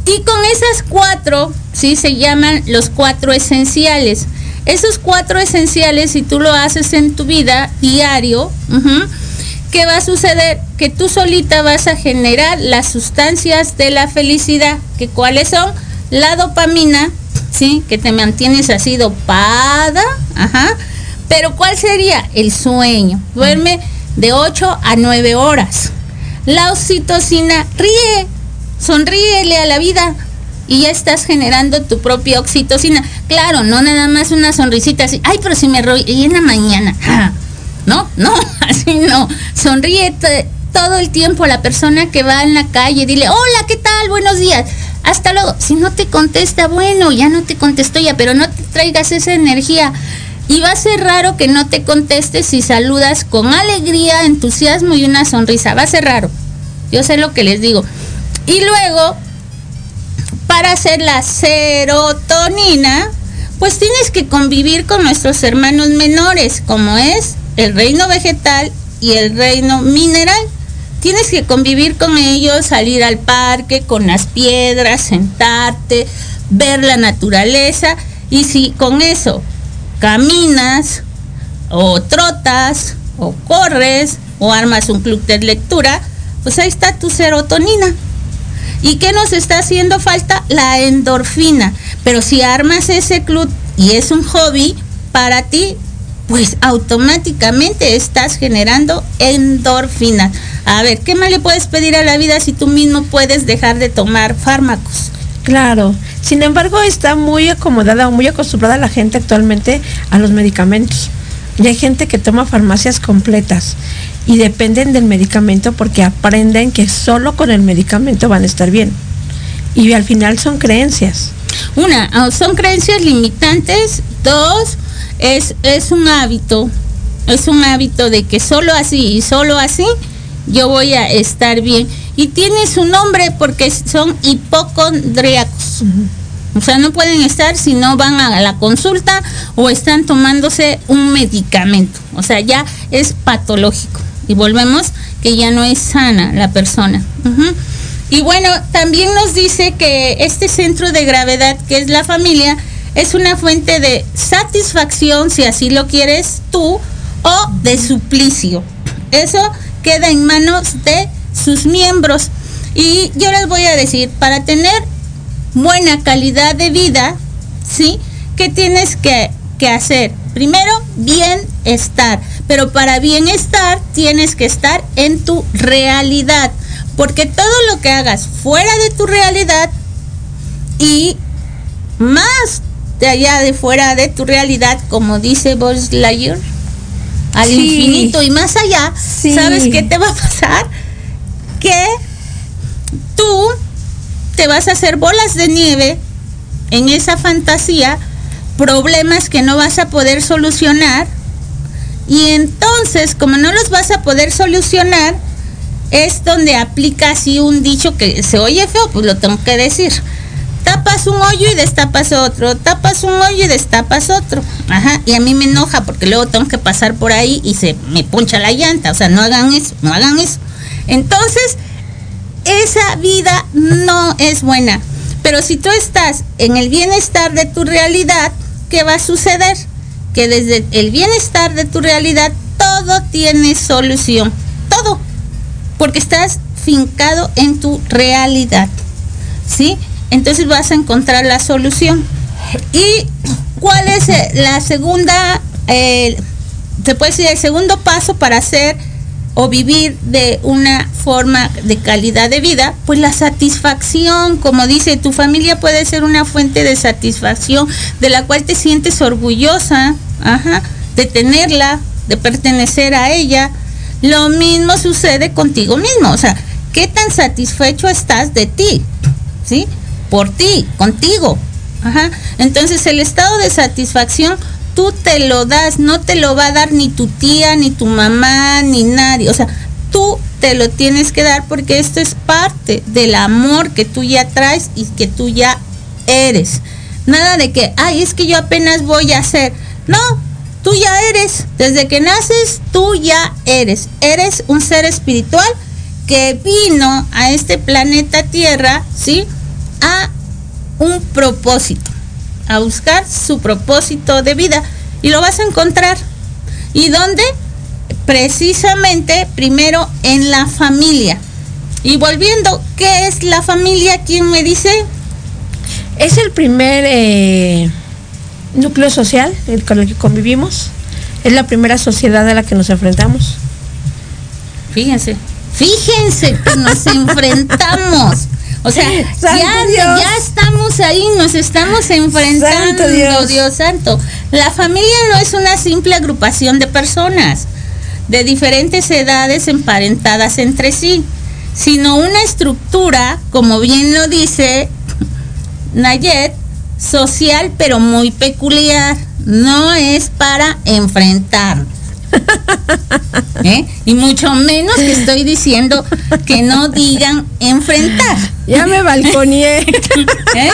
[0.05, 4.27] Y con esas cuatro, sí, se llaman los cuatro esenciales.
[4.67, 8.51] Esos cuatro esenciales, si tú lo haces en tu vida diario,
[9.71, 10.59] ¿qué va a suceder?
[10.77, 15.73] Que tú solita vas a generar las sustancias de la felicidad, que cuáles son
[16.11, 17.11] la dopamina,
[17.53, 17.85] ¿sí?
[17.89, 20.03] Que te mantienes así dopada,
[20.35, 20.77] ajá.
[21.29, 22.29] Pero ¿cuál sería?
[22.35, 23.21] El sueño.
[23.35, 23.81] Duerme
[24.17, 25.93] de 8 a 9 horas.
[26.45, 28.27] La oxitocina, ríe,
[28.81, 30.15] sonríele a la vida
[30.69, 33.05] y ya estás generando tu propia oxitocina.
[33.29, 36.95] Claro, no nada más una sonrisita así, ay, pero si me río en la mañana.
[37.87, 38.35] No, no,
[38.69, 39.29] así no.
[39.55, 40.13] Sonríe
[40.73, 44.09] todo el tiempo la persona que va en la calle, dile, hola, ¿qué tal?
[44.09, 44.69] Buenos días.
[45.05, 45.55] Hasta luego.
[45.59, 49.35] Si no te contesta, bueno, ya no te contestó ya, pero no te traigas esa
[49.35, 49.93] energía.
[50.49, 55.05] Y va a ser raro que no te contestes si saludas con alegría, entusiasmo y
[55.05, 55.75] una sonrisa.
[55.75, 56.29] Va a ser raro.
[56.91, 57.85] Yo sé lo que les digo.
[58.47, 59.17] Y luego,
[60.57, 63.11] para hacer la serotonina,
[63.59, 68.73] pues tienes que convivir con nuestros hermanos menores, como es el reino vegetal
[69.03, 70.41] y el reino mineral.
[71.01, 76.07] Tienes que convivir con ellos, salir al parque con las piedras, sentarte,
[76.49, 77.95] ver la naturaleza
[78.31, 79.43] y si con eso
[79.99, 81.03] caminas
[81.69, 86.01] o trotas o corres o armas un club de lectura,
[86.43, 87.95] pues ahí está tu serotonina.
[88.83, 90.43] ¿Y qué nos está haciendo falta?
[90.49, 91.73] La endorfina.
[92.05, 94.75] Pero si armas ese club y es un hobby
[95.13, 95.77] para ti,
[96.29, 100.33] pues automáticamente estás generando endorfina.
[100.65, 103.79] A ver, ¿qué más le puedes pedir a la vida si tú mismo puedes dejar
[103.79, 105.11] de tomar fármacos?
[105.45, 105.95] Claro.
[106.23, 109.81] Sin embargo, está muy acomodada o muy acostumbrada la gente actualmente
[110.11, 111.11] a los medicamentos.
[111.59, 113.77] Y hay gente que toma farmacias completas
[114.27, 118.93] y dependen del medicamento porque aprenden que solo con el medicamento van a estar bien.
[119.75, 121.31] Y al final son creencias.
[121.77, 124.03] Una, ah, son creencias limitantes.
[124.25, 124.79] Dos,
[125.19, 126.71] es, es un hábito.
[127.27, 129.85] Es un hábito de que solo así y solo así
[130.47, 131.87] yo voy a estar bien.
[132.17, 135.83] Y tiene su nombre porque son hipocondríacos.
[136.55, 139.23] O sea, no pueden estar si no van a la consulta
[139.57, 142.01] o están tomándose un medicamento.
[142.15, 144.01] O sea, ya es patológico.
[144.29, 144.89] Y volvemos
[145.23, 147.05] que ya no es sana la persona.
[148.11, 152.57] Y bueno, también nos dice que este centro de gravedad, que es la familia,
[152.95, 156.81] es una fuente de satisfacción, si así lo quieres tú,
[157.23, 158.63] o de suplicio.
[159.11, 159.39] Eso
[159.83, 162.31] queda en manos de sus miembros.
[162.75, 164.83] Y yo les voy a decir, para tener
[165.55, 167.17] buena calidad de vida,
[167.69, 167.99] ¿sí?
[168.37, 170.13] ¿Qué tienes que, que hacer?
[170.35, 172.21] Primero, bienestar.
[172.49, 176.53] Pero para bienestar tienes que estar en tu realidad.
[176.97, 179.71] Porque todo lo que hagas fuera de tu realidad
[180.79, 181.17] y
[181.99, 182.63] más
[183.01, 186.39] de allá de fuera de tu realidad, como dice Buzz Lightyear,
[187.35, 187.55] al Sí.
[187.77, 189.35] infinito y más allá, Sí.
[189.35, 190.67] ¿sabes qué te va a pasar?
[191.61, 191.85] Que
[193.17, 193.49] tú
[194.37, 195.99] te vas a hacer bolas de nieve
[196.71, 197.99] en esa fantasía,
[198.57, 201.07] problemas que no vas a poder solucionar,
[202.09, 205.17] y entonces, como no los vas a poder solucionar,
[205.91, 209.93] es donde aplica así un dicho que se oye feo, pues lo tengo que decir.
[210.65, 214.43] Tapas un hoyo y destapas otro, tapas un hoyo y destapas otro.
[214.69, 217.77] Ajá, y a mí me enoja porque luego tengo que pasar por ahí y se
[217.91, 218.91] me poncha la llanta.
[218.91, 220.39] O sea, no hagan eso, no hagan eso.
[220.89, 221.57] Entonces,
[222.45, 224.81] esa vida no es buena.
[225.23, 228.33] Pero si tú estás en el bienestar de tu realidad,
[228.69, 229.57] ¿qué va a suceder?
[230.17, 234.33] Que desde el bienestar de tu realidad todo tiene solución.
[234.69, 234.99] Todo.
[235.79, 238.69] Porque estás fincado en tu realidad.
[239.47, 239.79] ¿Sí?
[240.11, 242.05] Entonces vas a encontrar la solución.
[242.73, 243.07] ¿Y
[243.61, 246.17] cuál es eh, la segunda, eh,
[246.85, 248.77] se puede decir, el segundo paso para hacer
[249.39, 255.13] o vivir de una forma de calidad de vida, pues la satisfacción, como dice, tu
[255.13, 257.69] familia puede ser una fuente de satisfacción
[258.01, 259.95] de la cual te sientes orgullosa,
[260.25, 260.63] ajá,
[260.97, 263.51] de tenerla, de pertenecer a ella.
[264.01, 266.35] Lo mismo sucede contigo mismo, o sea,
[266.73, 268.83] ¿qué tan satisfecho estás de ti?
[269.45, 269.67] ¿Sí?
[270.09, 271.37] Por ti, contigo.
[271.85, 272.11] Ajá.
[272.39, 274.39] Entonces el estado de satisfacción
[274.77, 277.87] tú te lo das, no te lo va a dar ni tu tía, ni tu
[277.87, 279.29] mamá, ni nadie.
[279.31, 279.49] O sea,
[279.91, 284.29] tú te lo tienes que dar porque esto es parte del amor que tú ya
[284.29, 285.59] traes y que tú ya
[286.07, 286.61] eres.
[287.07, 289.53] Nada de que, ay, es que yo apenas voy a hacer.
[289.87, 289.99] No,
[290.63, 291.47] tú ya eres.
[291.57, 293.89] Desde que naces, tú ya eres.
[294.01, 295.49] Eres un ser espiritual
[296.07, 299.25] que vino a este planeta Tierra, ¿sí?
[299.81, 300.11] A
[300.79, 301.91] un propósito,
[302.49, 304.63] a buscar su propósito de vida.
[305.03, 305.97] Y lo vas a encontrar.
[306.73, 307.23] ¿Y dónde?
[308.05, 311.19] Precisamente, primero, en la familia.
[311.83, 314.03] Y volviendo, ¿qué es la familia?
[314.05, 314.71] ¿Quién me dice?
[315.99, 317.71] Es el primer eh,
[318.55, 319.33] núcleo social
[319.67, 320.71] con el que convivimos.
[321.25, 323.37] Es la primera sociedad a la que nos enfrentamos.
[324.73, 325.17] Fíjense,
[325.55, 328.29] fíjense que nos enfrentamos.
[328.63, 328.89] O sea,
[329.21, 333.29] ya estamos ahí, nos estamos enfrentando, Santo Dios.
[333.29, 334.01] Dios santo.
[334.33, 337.47] La familia no es una simple agrupación de personas
[338.09, 341.05] de diferentes edades emparentadas entre sí,
[341.55, 344.69] sino una estructura, como bien lo dice
[345.75, 346.35] Nayet,
[346.79, 348.97] social pero muy peculiar.
[349.25, 351.65] No es para enfrentar.
[353.45, 353.65] ¿eh?
[353.85, 355.85] Y mucho menos que estoy diciendo
[356.25, 358.17] que no digan enfrentar.
[358.47, 359.61] Ya me balconeé.
[360.35, 360.51] ¿eh?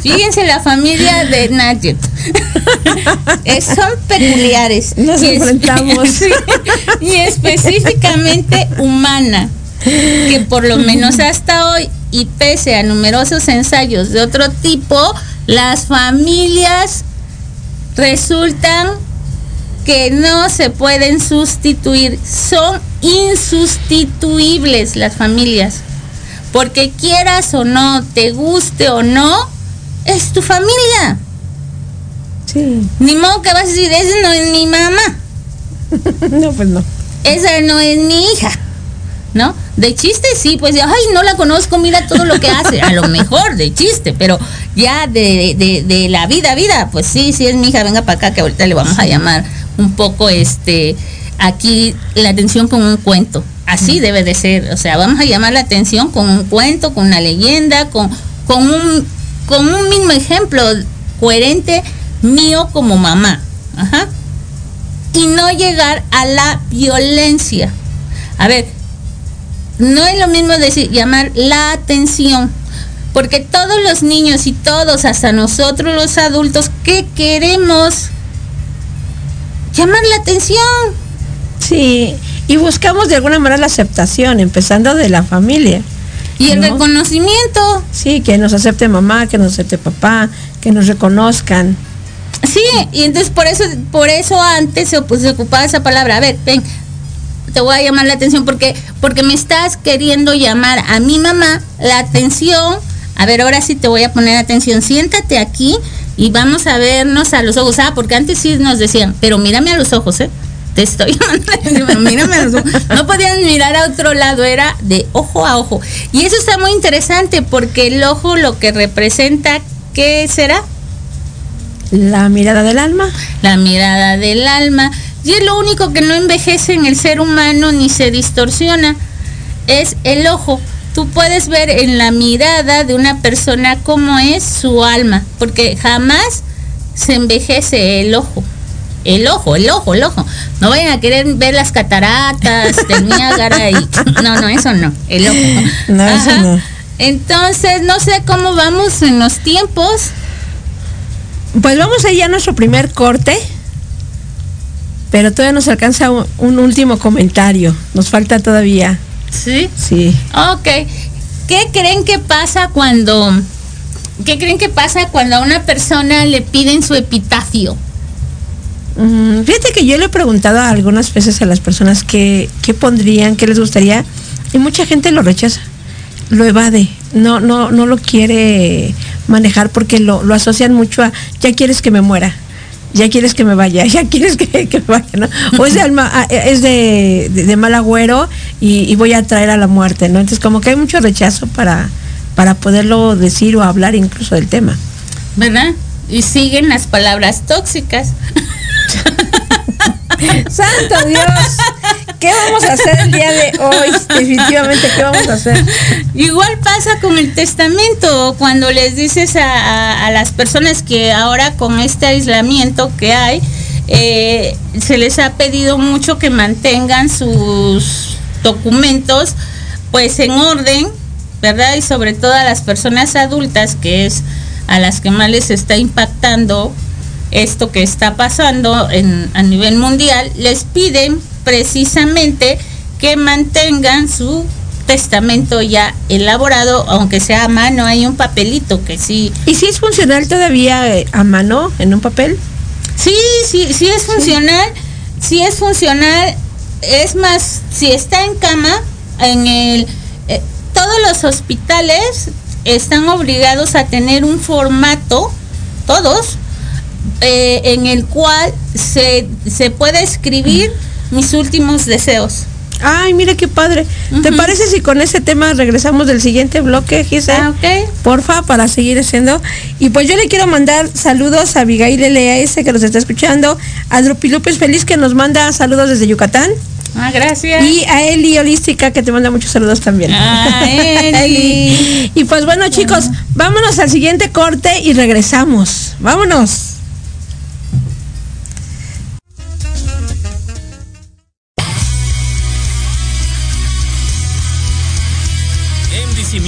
[0.00, 1.96] Fíjense la familia de Nayet.
[3.44, 4.96] Eh, son peculiares.
[4.96, 6.08] Nos Y enfrentamos.
[7.00, 9.48] Y específicamente humana.
[9.84, 14.96] Que por lo menos hasta hoy, y pese a numerosos ensayos de otro tipo,
[15.46, 17.04] las familias
[17.94, 19.03] resultan
[19.84, 22.18] que no se pueden sustituir.
[22.24, 25.76] Son insustituibles las familias.
[26.52, 29.48] Porque quieras o no, te guste o no,
[30.04, 31.18] es tu familia.
[32.46, 32.88] Sí.
[33.00, 35.18] Ni modo que vas a decir, esa no es mi mamá,
[36.30, 36.84] No, pues no.
[37.24, 38.50] esa no es mi hija.
[39.32, 39.52] ¿No?
[39.76, 42.80] De chiste sí, pues, ay, no la conozco, mira todo lo que hace.
[42.80, 44.38] A lo mejor de chiste, pero
[44.76, 48.18] ya de, de, de la vida, vida, pues sí, sí es mi hija, venga para
[48.18, 49.44] acá, que ahorita le vamos a llamar
[49.78, 50.96] un poco, este,
[51.38, 53.44] aquí la atención con un cuento.
[53.66, 57.06] Así debe de ser, o sea, vamos a llamar la atención con un cuento, con
[57.06, 58.10] una leyenda, con,
[58.46, 59.06] con, un,
[59.46, 60.62] con un mismo ejemplo
[61.18, 61.82] coherente
[62.22, 63.40] mío como mamá.
[63.76, 64.08] Ajá.
[65.14, 67.72] Y no llegar a la violencia.
[68.38, 68.66] A ver,
[69.78, 72.50] no es lo mismo decir llamar la atención,
[73.12, 78.08] porque todos los niños y todos, hasta nosotros los adultos, ¿qué queremos?
[79.74, 80.94] Llamar la atención.
[81.58, 82.14] Sí.
[82.46, 85.82] Y buscamos de alguna manera la aceptación, empezando de la familia.
[86.38, 86.72] Y el ¿No?
[86.72, 87.82] reconocimiento.
[87.92, 90.28] Sí, que nos acepte mamá, que nos acepte papá,
[90.60, 91.76] que nos reconozcan.
[92.42, 92.60] Sí,
[92.92, 96.18] y entonces por eso, por eso antes se, pues, se ocupaba esa palabra.
[96.18, 96.62] A ver, ven,
[97.52, 101.62] te voy a llamar la atención porque, porque me estás queriendo llamar a mi mamá
[101.80, 102.76] la atención.
[103.16, 104.82] A ver, ahora sí te voy a poner atención.
[104.82, 105.76] Siéntate aquí
[106.16, 107.78] y vamos a vernos a los ojos.
[107.78, 110.30] Ah, porque antes sí nos decían, pero mírame a los ojos, ¿eh?
[110.74, 111.16] Te estoy
[112.00, 112.72] mírame a los ojos.
[112.88, 115.80] No podían mirar a otro lado, era de ojo a ojo.
[116.12, 119.60] Y eso está muy interesante porque el ojo lo que representa,
[119.92, 120.62] ¿qué será?
[121.90, 123.08] La mirada del alma.
[123.42, 124.90] la mirada del alma.
[125.22, 128.96] Y es lo único que no envejece en el ser humano ni se distorsiona.
[129.68, 130.60] Es el ojo.
[130.94, 136.44] Tú puedes ver en la mirada de una persona cómo es su alma, porque jamás
[136.94, 138.44] se envejece el ojo.
[139.04, 140.24] El ojo, el ojo, el ojo.
[140.60, 143.74] No vayan a querer ver las cataratas del Niágara y
[144.22, 145.68] no, no, eso no, el ojo.
[145.88, 146.60] No, eso no.
[146.98, 150.10] Entonces, no sé cómo vamos en los tiempos.
[151.60, 153.36] Pues vamos allá a nuestro primer corte.
[155.10, 157.74] Pero todavía nos alcanza un último comentario.
[157.94, 158.98] Nos falta todavía.
[159.42, 159.68] Sí.
[159.76, 160.16] Sí.
[160.52, 160.68] Ok.
[161.48, 163.32] ¿Qué creen que pasa cuando
[164.24, 167.76] qué creen que pasa cuando a una persona le piden su epitafio?
[168.96, 173.34] Mm, fíjate que yo le he preguntado algunas veces a las personas qué, qué pondrían,
[173.34, 174.04] qué les gustaría,
[174.52, 175.60] y mucha gente lo rechaza,
[176.30, 178.94] lo evade, no, no, no lo quiere
[179.26, 182.36] manejar porque lo, lo asocian mucho a ya quieres que me muera,
[182.94, 185.28] ya quieres que me vaya, ya quieres que, que me vaya, ¿no?
[185.58, 188.28] O es de alma, ah, es de, de- de mal agüero
[188.60, 190.20] y, y voy a traer a la muerte, ¿no?
[190.20, 191.90] Entonces como que hay mucho rechazo para,
[192.34, 194.76] para poderlo decir o hablar incluso del tema.
[195.36, 195.72] ¿Verdad?
[196.08, 198.12] Y siguen las palabras tóxicas.
[200.48, 201.20] ¡Santo Dios!
[202.20, 203.90] ¿Qué vamos a hacer el día de hoy?
[204.08, 205.64] Definitivamente, ¿qué vamos a hacer?
[206.14, 212.06] Igual pasa con el testamento, cuando les dices a, las personas que ahora con este
[212.06, 213.42] aislamiento que hay,
[213.88, 219.34] eh, se les ha pedido mucho que mantengan sus documentos
[219.90, 220.88] pues en orden,
[221.40, 221.74] ¿verdad?
[221.74, 224.22] Y sobre todo a las personas adultas, que es
[224.66, 226.72] a las que más les está impactando
[227.30, 232.58] esto que está pasando a nivel mundial, les piden precisamente
[232.98, 234.44] que mantengan su
[234.86, 239.80] testamento ya elaborado, aunque sea a mano, hay un papelito que sí, ¿Y si es
[239.80, 242.38] funcional todavía eh, a mano, en un papel?
[242.96, 243.16] sí,
[243.46, 244.70] sí, sí es funcional,
[245.20, 246.34] sí es funcional,
[246.82, 248.82] es más, si está en cama,
[249.20, 249.88] en el,
[250.28, 250.42] eh,
[250.72, 252.30] todos los hospitales
[252.64, 255.32] están obligados a tener un formato,
[255.86, 256.36] todos,
[257.20, 260.72] eh, en el cual se, se puede escribir
[261.10, 262.44] mis últimos deseos.
[262.82, 263.86] Ay, mira qué padre.
[264.22, 267.38] ¿Te parece si con ese tema regresamos del siguiente bloque, Giselle?
[267.40, 267.88] Ah, ok.
[268.02, 269.40] Porfa, para seguir haciendo.
[269.78, 273.56] Y pues yo le quiero mandar saludos a Abigail LAS que nos está escuchando,
[273.90, 276.50] a Drupi López Feliz que nos manda saludos desde Yucatán
[276.96, 277.64] Ah, gracias.
[277.64, 280.12] y a Eli Holística que te manda muchos saludos también.
[280.12, 282.10] Ah, Eli.
[282.14, 285.94] Y pues bueno chicos, vámonos al siguiente corte y regresamos.
[286.00, 286.73] Vámonos.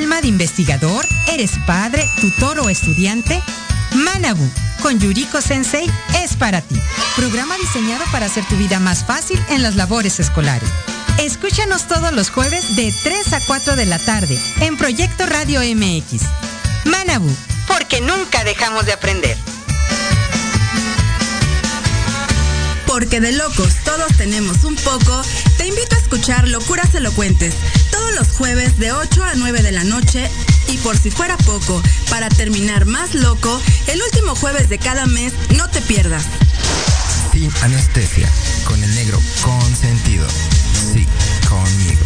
[0.00, 3.42] Alma de investigador, eres padre, tutor o estudiante,
[3.92, 4.50] Manabu
[4.80, 5.86] con Yuriko Sensei
[6.22, 6.80] es para ti.
[7.16, 10.70] Programa diseñado para hacer tu vida más fácil en las labores escolares.
[11.18, 16.22] Escúchanos todos los jueves de 3 a 4 de la tarde en Proyecto Radio MX.
[16.86, 17.30] Manabu,
[17.68, 19.36] porque nunca dejamos de aprender.
[22.86, 25.22] Porque de locos todos tenemos un poco,
[25.58, 27.54] te invito a escuchar Locuras Elocuentes
[28.10, 30.30] todos los jueves de 8 a 9 de la noche
[30.68, 35.32] y por si fuera poco, para terminar más loco, el último jueves de cada mes
[35.56, 36.24] no te pierdas.
[37.32, 38.28] Sin anestesia,
[38.64, 40.26] con el negro consentido.
[40.92, 41.06] Sí,
[41.48, 42.04] conmigo.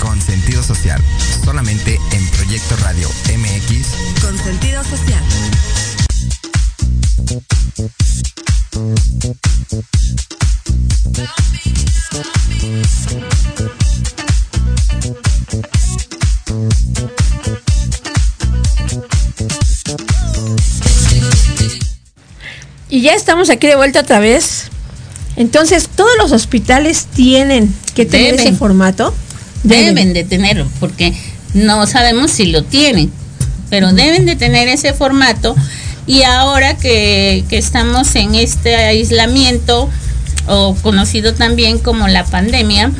[0.00, 1.02] Con sentido social,
[1.44, 4.22] solamente en Proyecto Radio MX.
[4.22, 5.22] Con sentido social.
[22.96, 24.68] Y ya estamos aquí de vuelta otra vez.
[25.36, 28.46] Entonces, todos los hospitales tienen que tener Deben.
[28.46, 29.14] ese formato.
[29.64, 31.12] Deben de tenerlo, porque
[31.52, 33.12] no sabemos si lo tienen,
[33.68, 35.54] pero deben de tener ese formato.
[36.06, 39.90] Y ahora que, que estamos en este aislamiento,
[40.46, 42.90] o conocido también como la pandemia,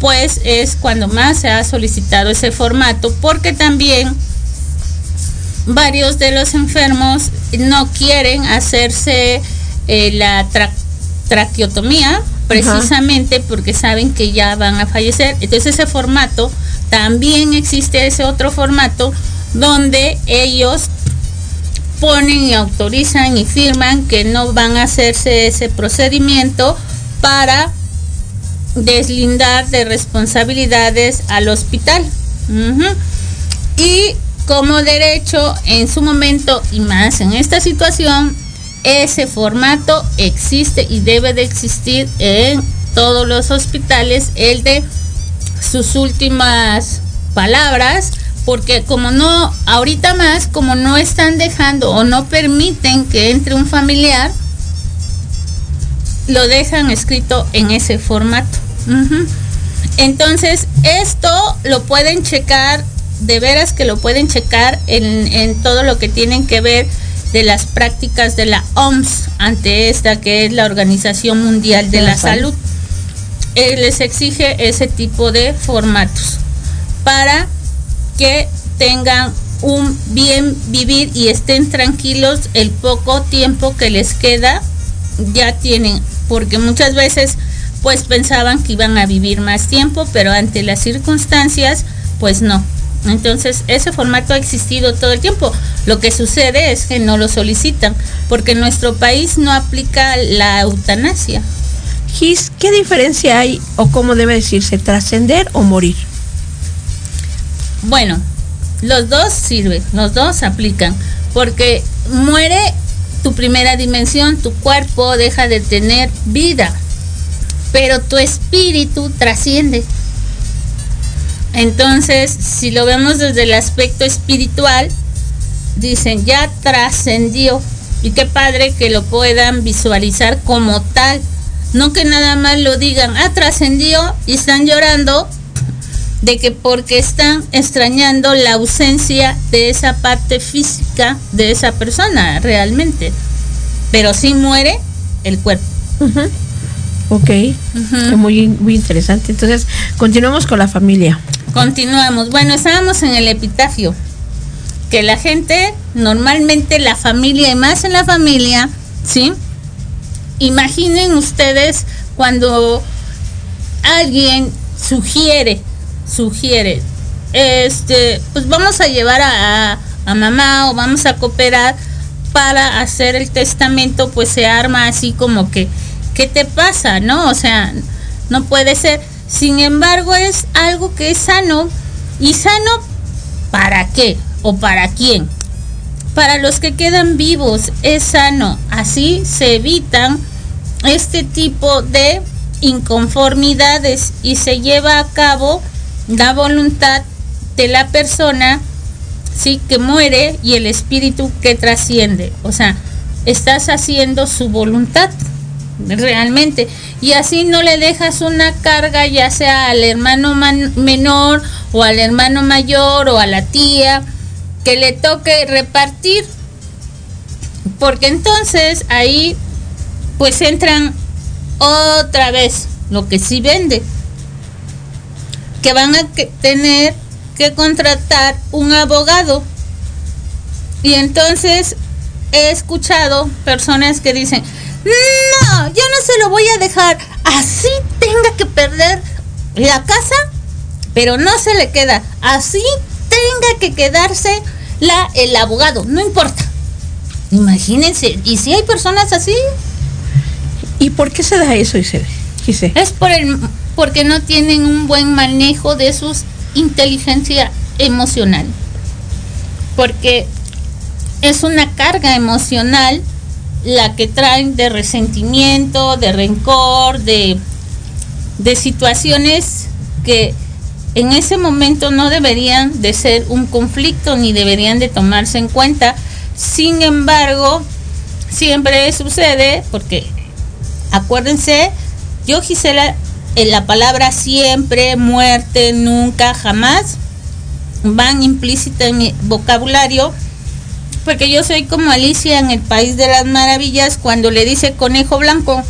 [0.00, 4.14] pues es cuando más se ha solicitado ese formato, porque también
[5.66, 9.40] varios de los enfermos no quieren hacerse
[9.88, 10.70] eh, la tra-
[11.28, 15.36] traqueotomía precisamente porque saben que ya van a fallecer.
[15.40, 16.50] Entonces ese formato,
[16.90, 19.12] también existe ese otro formato
[19.54, 20.82] donde ellos
[22.00, 26.76] ponen y autorizan y firman que no van a hacerse ese procedimiento
[27.22, 27.72] para
[28.74, 32.04] deslindar de responsabilidades al hospital.
[33.78, 34.14] Y
[34.46, 38.36] como derecho en su momento y más en esta situación,
[38.84, 42.62] ese formato existe y debe de existir en
[42.94, 44.84] todos los hospitales, el de
[45.60, 47.00] sus últimas
[47.32, 48.12] palabras,
[48.44, 53.66] porque como no, ahorita más, como no están dejando o no permiten que entre un
[53.66, 54.30] familiar,
[56.28, 58.58] lo dejan escrito en ese formato.
[59.96, 61.28] Entonces, esto
[61.64, 62.84] lo pueden checar,
[63.20, 66.86] de veras que lo pueden checar en, en todo lo que tienen que ver
[67.32, 72.16] de las prácticas de la OMS ante esta que es la Organización Mundial de la
[72.16, 72.54] Salud.
[73.54, 76.38] Eh, les exige ese tipo de formatos
[77.04, 77.46] para
[78.18, 79.32] que tengan
[79.62, 84.60] un bien vivir y estén tranquilos el poco tiempo que les queda
[85.32, 87.36] ya tienen porque muchas veces
[87.82, 91.84] pues pensaban que iban a vivir más tiempo, pero ante las circunstancias,
[92.18, 92.64] pues no.
[93.06, 95.52] Entonces, ese formato ha existido todo el tiempo.
[95.86, 97.94] Lo que sucede es que no lo solicitan,
[98.28, 101.42] porque en nuestro país no aplica la eutanasia.
[102.12, 105.96] Gis, ¿qué diferencia hay o cómo debe decirse trascender o morir?
[107.82, 108.20] Bueno,
[108.82, 110.94] los dos sirven, los dos aplican,
[111.32, 112.58] porque muere
[113.22, 116.72] tu primera dimensión, tu cuerpo deja de tener vida,
[117.72, 119.82] pero tu espíritu trasciende.
[121.54, 124.88] Entonces, si lo vemos desde el aspecto espiritual,
[125.76, 127.60] dicen, ya trascendió.
[128.02, 131.20] Y qué padre que lo puedan visualizar como tal.
[131.72, 135.28] No que nada más lo digan, ah, trascendió y están llorando
[136.22, 143.12] de que porque están extrañando la ausencia de esa parte física de esa persona realmente.
[143.90, 144.78] Pero sí muere
[145.24, 145.64] el cuerpo.
[147.10, 147.30] Ok,
[148.16, 149.32] muy, muy interesante.
[149.32, 149.66] Entonces,
[149.98, 151.20] continuamos con la familia.
[151.54, 152.30] Continuamos.
[152.30, 153.94] Bueno, estábamos en el epitafio.
[154.90, 158.68] Que la gente, normalmente la familia y más en la familia,
[159.04, 159.32] ¿sí?
[160.38, 161.84] Imaginen ustedes
[162.16, 162.82] cuando
[163.82, 165.60] alguien sugiere,
[166.12, 166.82] sugiere,
[167.32, 171.74] este, pues vamos a llevar a, a- a mamá o vamos a cooperar
[172.32, 175.66] para hacer el testamento, pues se arma así como que,
[176.14, 177.00] ¿qué te pasa?
[177.00, 177.30] ¿No?
[177.30, 177.72] O sea,
[178.28, 179.00] no puede ser.
[179.28, 181.68] Sin embargo, es algo que es sano.
[182.20, 182.70] ¿Y sano
[183.50, 184.16] para qué?
[184.42, 185.28] ¿O para quién?
[186.14, 188.58] Para los que quedan vivos es sano.
[188.70, 190.18] Así se evitan
[190.84, 192.20] este tipo de
[192.60, 195.62] inconformidades y se lleva a cabo
[196.08, 197.02] la voluntad
[197.56, 198.60] de la persona
[199.36, 202.76] sí que muere y el espíritu que trasciende o sea
[203.26, 205.10] estás haciendo su voluntad
[205.78, 206.68] realmente.
[207.00, 211.42] Y así no le dejas una carga ya sea al hermano man- menor
[211.72, 214.02] o al hermano mayor o a la tía
[214.64, 216.24] que le toque repartir.
[217.78, 219.36] Porque entonces ahí
[220.18, 220.94] pues entran
[221.58, 223.82] otra vez lo que sí vende
[225.62, 226.06] que van a
[226.42, 226.94] tener
[227.36, 229.42] que contratar un abogado.
[230.82, 231.76] Y entonces
[232.32, 234.42] he escuchado personas que dicen
[234.84, 236.98] no, yo no se lo voy a dejar.
[237.24, 239.02] Así tenga que perder
[239.54, 240.14] la casa
[240.94, 242.02] pero no se le queda.
[242.22, 242.62] Así
[243.08, 244.42] tenga que quedarse
[244.80, 246.42] la el abogado no importa.
[247.30, 249.34] Imagínense y si hay personas así.
[250.78, 253.38] ¿Y por qué se da eso, es por el
[253.74, 256.14] porque no tienen un buen manejo de su
[256.54, 258.46] inteligencia emocional.
[259.74, 260.26] Porque
[261.22, 263.02] es una carga emocional
[263.64, 267.38] la que traen de resentimiento, de rencor, de,
[268.38, 269.66] de situaciones
[270.04, 270.34] que
[270.94, 275.94] en ese momento no deberían de ser un conflicto ni deberían de tomarse en cuenta.
[276.36, 277.62] Sin embargo,
[278.30, 280.06] siempre sucede porque
[280.92, 281.70] acuérdense,
[282.26, 282.94] yo Gisela,
[283.36, 286.96] en la palabra siempre, muerte, nunca, jamás,
[287.82, 290.12] van implícita en mi vocabulario,
[291.04, 295.18] porque yo soy como Alicia en el País de las Maravillas cuando le dice conejo
[295.18, 295.62] blanco.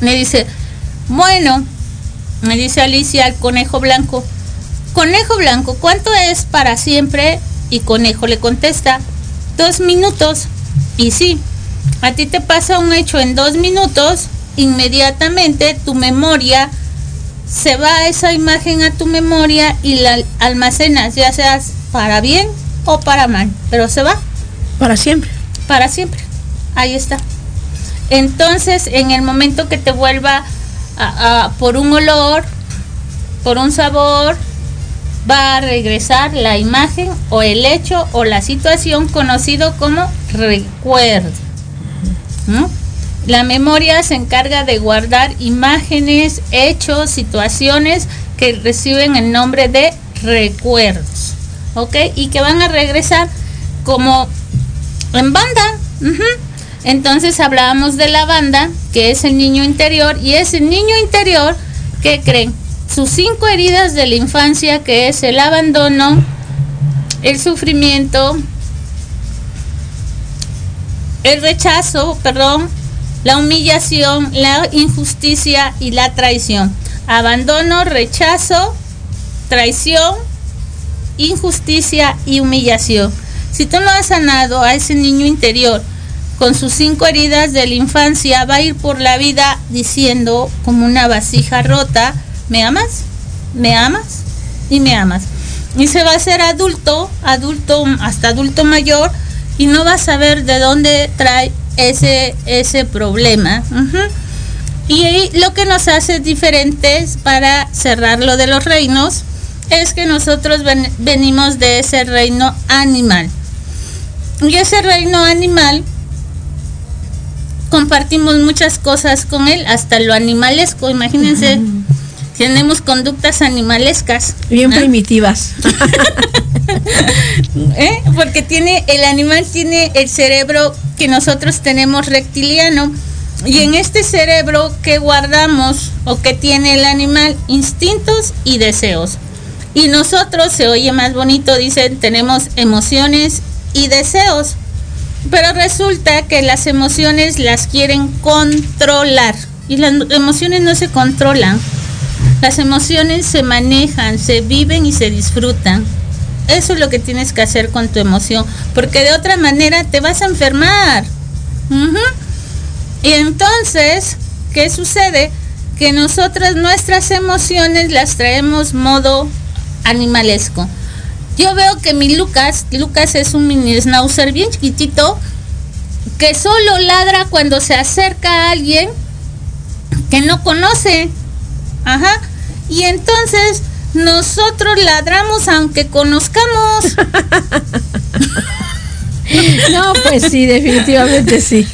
[0.00, 0.46] Me dice,
[1.08, 1.64] bueno,
[2.42, 4.24] me dice Alicia al conejo blanco,
[4.92, 7.38] conejo blanco, ¿cuánto es para siempre?
[7.70, 9.00] Y conejo le contesta,
[9.56, 10.48] dos minutos.
[10.96, 11.38] Y sí,
[12.00, 14.26] a ti te pasa un hecho en dos minutos,
[14.56, 16.68] inmediatamente tu memoria
[17.48, 22.48] se va esa imagen a tu memoria y la almacenas, ya seas para bien
[22.84, 24.16] o para mal, pero se va
[24.78, 25.30] Para siempre.
[25.68, 26.20] para siempre.
[26.74, 27.18] Ahí está.
[28.10, 30.42] Entonces, en el momento que te vuelva
[30.98, 32.44] a- a- por un olor,
[33.44, 34.36] por un sabor,
[35.30, 41.30] va a regresar la imagen o el hecho o la situación conocido como recuerdo.
[43.26, 51.31] La memoria se encarga de guardar imágenes, hechos, situaciones que reciben el nombre de recuerdos,
[51.74, 51.94] ¿ok?
[52.14, 53.28] Y que van a regresar
[53.84, 54.28] como
[55.12, 55.78] en banda.
[56.84, 61.56] Entonces hablábamos de la banda, que es el niño interior, y ese niño interior,
[62.02, 62.52] ¿qué creen?
[62.92, 66.22] Sus cinco heridas de la infancia, que es el abandono,
[67.22, 68.36] el sufrimiento,
[71.22, 72.68] el rechazo, perdón,
[73.22, 76.74] la humillación, la injusticia y la traición.
[77.06, 78.74] Abandono, rechazo,
[79.48, 80.16] traición,
[81.26, 83.12] injusticia y humillación.
[83.52, 85.82] Si tú no has sanado a ese niño interior
[86.38, 90.86] con sus cinco heridas de la infancia, va a ir por la vida diciendo como
[90.86, 92.14] una vasija rota,
[92.48, 93.02] ¿me amas?
[93.54, 94.22] ¿Me amas?
[94.70, 95.24] Y me amas.
[95.76, 99.10] Y se va a hacer adulto, adulto, hasta adulto mayor,
[99.58, 103.62] y no va a saber de dónde trae ese, ese problema.
[104.88, 109.24] Y ahí lo que nos hace diferentes para cerrar lo de los reinos
[109.80, 113.28] es que nosotros ven- venimos de ese reino animal.
[114.40, 115.84] Y ese reino animal
[117.70, 121.60] compartimos muchas cosas con él, hasta lo animalesco, imagínense.
[122.36, 124.34] Tenemos conductas animalescas.
[124.50, 125.52] Bien primitivas.
[127.76, 128.02] ¿Eh?
[128.14, 132.92] Porque tiene, el animal tiene el cerebro que nosotros tenemos reptiliano.
[133.44, 139.18] Y en este cerebro que guardamos o que tiene el animal, instintos y deseos.
[139.74, 143.42] Y nosotros, se oye más bonito, dicen, tenemos emociones
[143.72, 144.56] y deseos.
[145.30, 149.34] Pero resulta que las emociones las quieren controlar.
[149.68, 151.58] Y las emociones no se controlan.
[152.42, 155.84] Las emociones se manejan, se viven y se disfrutan.
[156.48, 158.44] Eso es lo que tienes que hacer con tu emoción,
[158.74, 161.04] porque de otra manera te vas a enfermar.
[163.02, 164.16] Y entonces,
[164.52, 165.30] ¿qué sucede?
[165.78, 169.28] Que nosotras nuestras emociones las traemos modo
[169.84, 170.68] animalesco.
[171.36, 175.18] Yo veo que mi Lucas, Lucas es un mini schnauzer bien chiquitito,
[176.18, 178.90] que solo ladra cuando se acerca a alguien
[180.10, 181.08] que no conoce.
[181.84, 182.20] Ajá.
[182.68, 183.62] Y entonces
[183.94, 186.96] nosotros ladramos aunque conozcamos.
[189.70, 191.66] No, pues sí, definitivamente sí.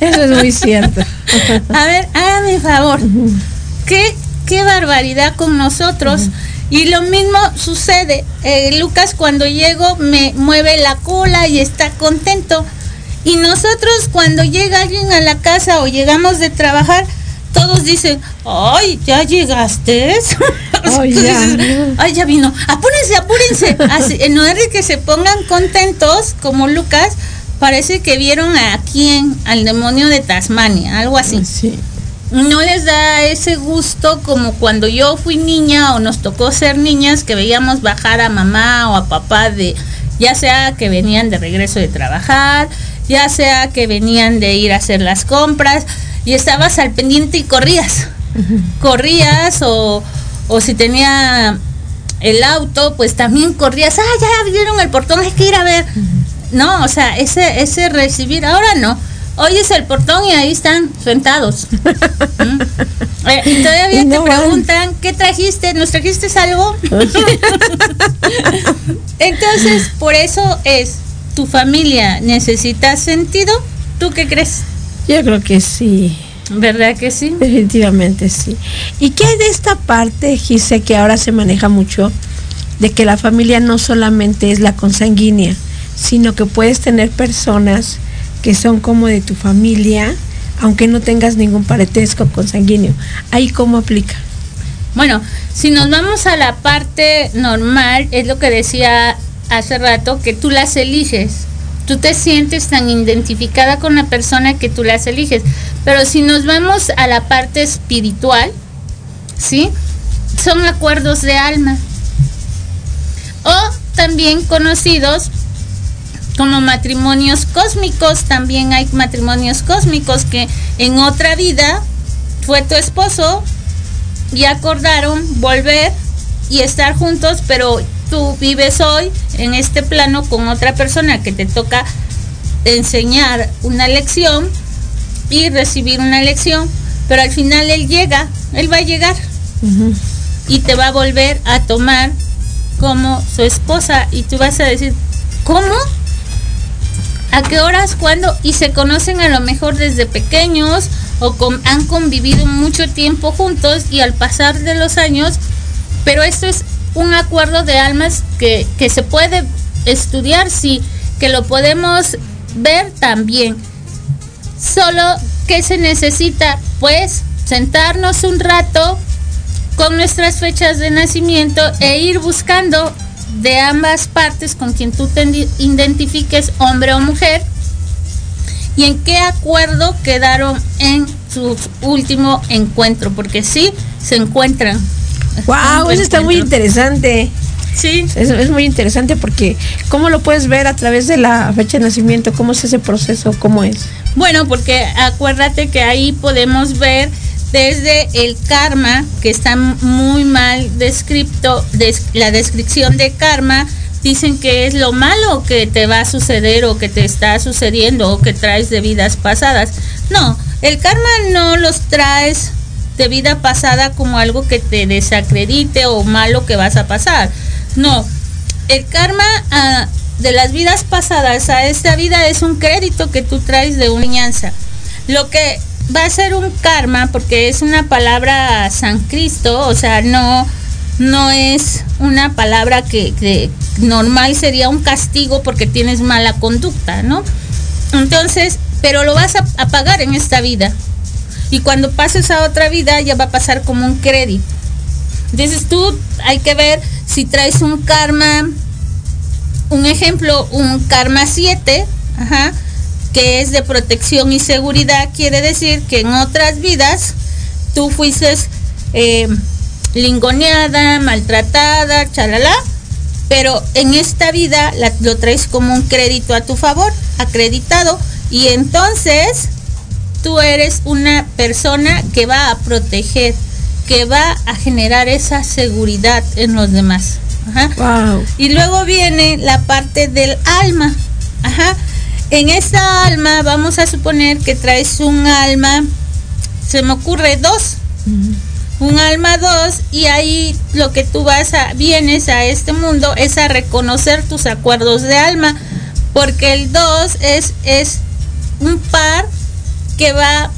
[0.00, 1.00] Eso es muy cierto.
[1.74, 3.00] A ver, hágame favor.
[3.86, 4.14] ¿Qué,
[4.46, 6.22] qué barbaridad con nosotros.
[6.72, 8.24] Y lo mismo sucede.
[8.44, 12.64] Eh, Lucas cuando llego me mueve la cola y está contento.
[13.24, 17.04] Y nosotros cuando llega alguien a la casa o llegamos de trabajar,
[17.52, 20.14] todos dicen, ay, ya llegaste.
[20.82, 21.40] Ay, Tú ya.
[21.40, 22.52] dices, Ay, ya vino.
[22.68, 23.76] Apúrense, apúrense.
[23.90, 27.12] Así, en lugar de que se pongan contentos, como Lucas,
[27.60, 31.44] parece que vieron a quién, al demonio de Tasmania, algo así.
[31.44, 31.78] Sí.
[32.32, 37.24] No les da ese gusto como cuando yo fui niña o nos tocó ser niñas
[37.24, 39.74] que veíamos bajar a mamá o a papá de,
[40.18, 42.68] ya sea que venían de regreso de trabajar,
[43.06, 45.86] ya sea que venían de ir a hacer las compras
[46.24, 48.08] y estabas al pendiente y corrías.
[48.80, 50.02] Corrías o,
[50.48, 51.58] o si tenía
[52.20, 55.84] el auto, pues también corrías, ah, ya abrieron el portón, hay que ir a ver.
[56.52, 58.96] No, o sea, ese, ese recibir, ahora no.
[59.42, 61.66] Oyes el portón y ahí están sentados.
[61.72, 62.60] ¿Mm?
[63.28, 64.24] Eh, y todavía te van.
[64.24, 65.74] preguntan, ¿qué trajiste?
[65.74, 66.76] ¿Nos trajiste algo?
[69.18, 70.98] Entonces, por eso es,
[71.34, 73.52] tu familia necesita sentido.
[73.98, 74.60] ¿Tú qué crees?
[75.08, 76.16] Yo creo que sí.
[76.50, 77.34] ¿Verdad que sí?
[77.38, 78.56] Definitivamente sí.
[79.00, 82.12] ¿Y qué hay de esta parte, Gise, que ahora se maneja mucho,
[82.78, 85.54] de que la familia no solamente es la consanguínea,
[85.96, 87.98] sino que puedes tener personas
[88.42, 90.14] que son como de tu familia,
[90.60, 92.92] aunque no tengas ningún parentesco consanguíneo?
[93.30, 94.16] ¿Ahí cómo aplica?
[94.94, 95.22] Bueno,
[95.54, 99.16] si nos vamos a la parte normal, es lo que decía
[99.48, 101.46] hace rato, que tú las eliges.
[101.86, 105.42] Tú te sientes tan identificada con la persona que tú las eliges.
[105.84, 108.52] Pero si nos vamos a la parte espiritual,
[109.36, 109.70] ¿sí?
[110.42, 111.76] Son acuerdos de alma.
[113.44, 113.54] O
[113.96, 115.30] también conocidos
[116.36, 118.24] como matrimonios cósmicos.
[118.24, 120.48] También hay matrimonios cósmicos que
[120.78, 121.82] en otra vida
[122.46, 123.42] fue tu esposo
[124.32, 125.92] y acordaron volver
[126.50, 127.80] y estar juntos, pero
[128.10, 131.84] tú vives hoy en este plano con otra persona que te toca
[132.64, 134.48] enseñar una lección
[135.30, 136.68] y recibir una lección,
[137.08, 139.16] pero al final él llega, él va a llegar
[140.48, 142.12] y te va a volver a tomar
[142.78, 144.92] como su esposa y tú vas a decir,
[145.44, 145.74] ¿cómo?
[147.32, 147.96] ¿A qué horas?
[147.98, 148.36] ¿Cuándo?
[148.42, 150.88] Y se conocen a lo mejor desde pequeños
[151.18, 151.34] o
[151.64, 155.36] han convivido mucho tiempo juntos y al pasar de los años,
[156.04, 156.62] pero esto es
[156.94, 159.44] un acuerdo de almas que, que se puede
[159.86, 160.82] estudiar, sí,
[161.18, 162.18] que lo podemos
[162.56, 163.56] ver también.
[164.60, 165.02] Solo
[165.46, 168.98] que se necesita, pues, sentarnos un rato
[169.76, 172.92] con nuestras fechas de nacimiento e ir buscando
[173.40, 175.24] de ambas partes con quien tú te
[175.58, 177.42] identifiques, hombre o mujer,
[178.76, 183.70] y en qué acuerdo quedaron en su último encuentro, porque sí
[184.02, 184.80] se encuentran.
[185.46, 185.90] ¡Wow!
[185.90, 187.30] Eso está muy interesante.
[187.74, 188.04] Sí.
[188.16, 189.56] Es, es muy interesante porque
[189.88, 192.32] ¿cómo lo puedes ver a través de la fecha de nacimiento?
[192.32, 193.34] ¿Cómo es ese proceso?
[193.38, 193.86] ¿Cómo es?
[194.14, 197.08] Bueno, porque acuérdate que ahí podemos ver
[197.52, 203.68] desde el karma, que está muy mal descrito, des- la descripción de karma,
[204.02, 208.10] dicen que es lo malo que te va a suceder o que te está sucediendo
[208.10, 209.70] o que traes de vidas pasadas.
[210.10, 212.50] No, el karma no los traes
[212.96, 217.30] de vida pasada como algo que te desacredite o malo que vas a pasar.
[217.76, 218.04] No,
[218.68, 219.86] el karma ah,
[220.18, 224.30] de las vidas pasadas a esta vida es un crédito que tú traes de una.
[225.08, 225.60] Lo que
[225.94, 230.46] va a ser un karma, porque es una palabra sancristo, o sea, no,
[230.98, 237.22] no es una palabra que, que normal sería un castigo porque tienes mala conducta, ¿no?
[237.92, 240.72] Entonces, pero lo vas a, a pagar en esta vida.
[241.50, 244.44] Y cuando pases a otra vida ya va a pasar como un crédito.
[245.32, 248.48] Entonces tú hay que ver si traes un karma,
[249.70, 251.86] un ejemplo, un karma 7,
[252.18, 252.52] ajá,
[253.12, 257.14] que es de protección y seguridad, quiere decir que en otras vidas
[257.74, 258.34] tú fuiste
[258.94, 259.28] eh,
[259.94, 262.52] lingoneada, maltratada, chalala,
[263.28, 267.98] pero en esta vida la- lo traes como un crédito a tu favor, acreditado,
[268.30, 269.48] y entonces
[270.22, 273.34] tú eres una persona que va a proteger,
[273.86, 277.18] que va a generar esa seguridad en los demás.
[277.48, 277.70] Ajá.
[277.76, 278.24] Wow.
[278.38, 280.94] Y luego viene la parte del alma.
[281.42, 281.76] Ajá.
[282.32, 285.84] En esta alma vamos a suponer que traes un alma,
[286.66, 287.74] se me ocurre dos,
[288.80, 293.36] un alma dos y ahí lo que tú vas a, vienes a este mundo es
[293.36, 295.54] a reconocer tus acuerdos de alma,
[296.14, 297.98] porque el dos es, es
[298.60, 299.26] un par
[299.98, 300.50] que va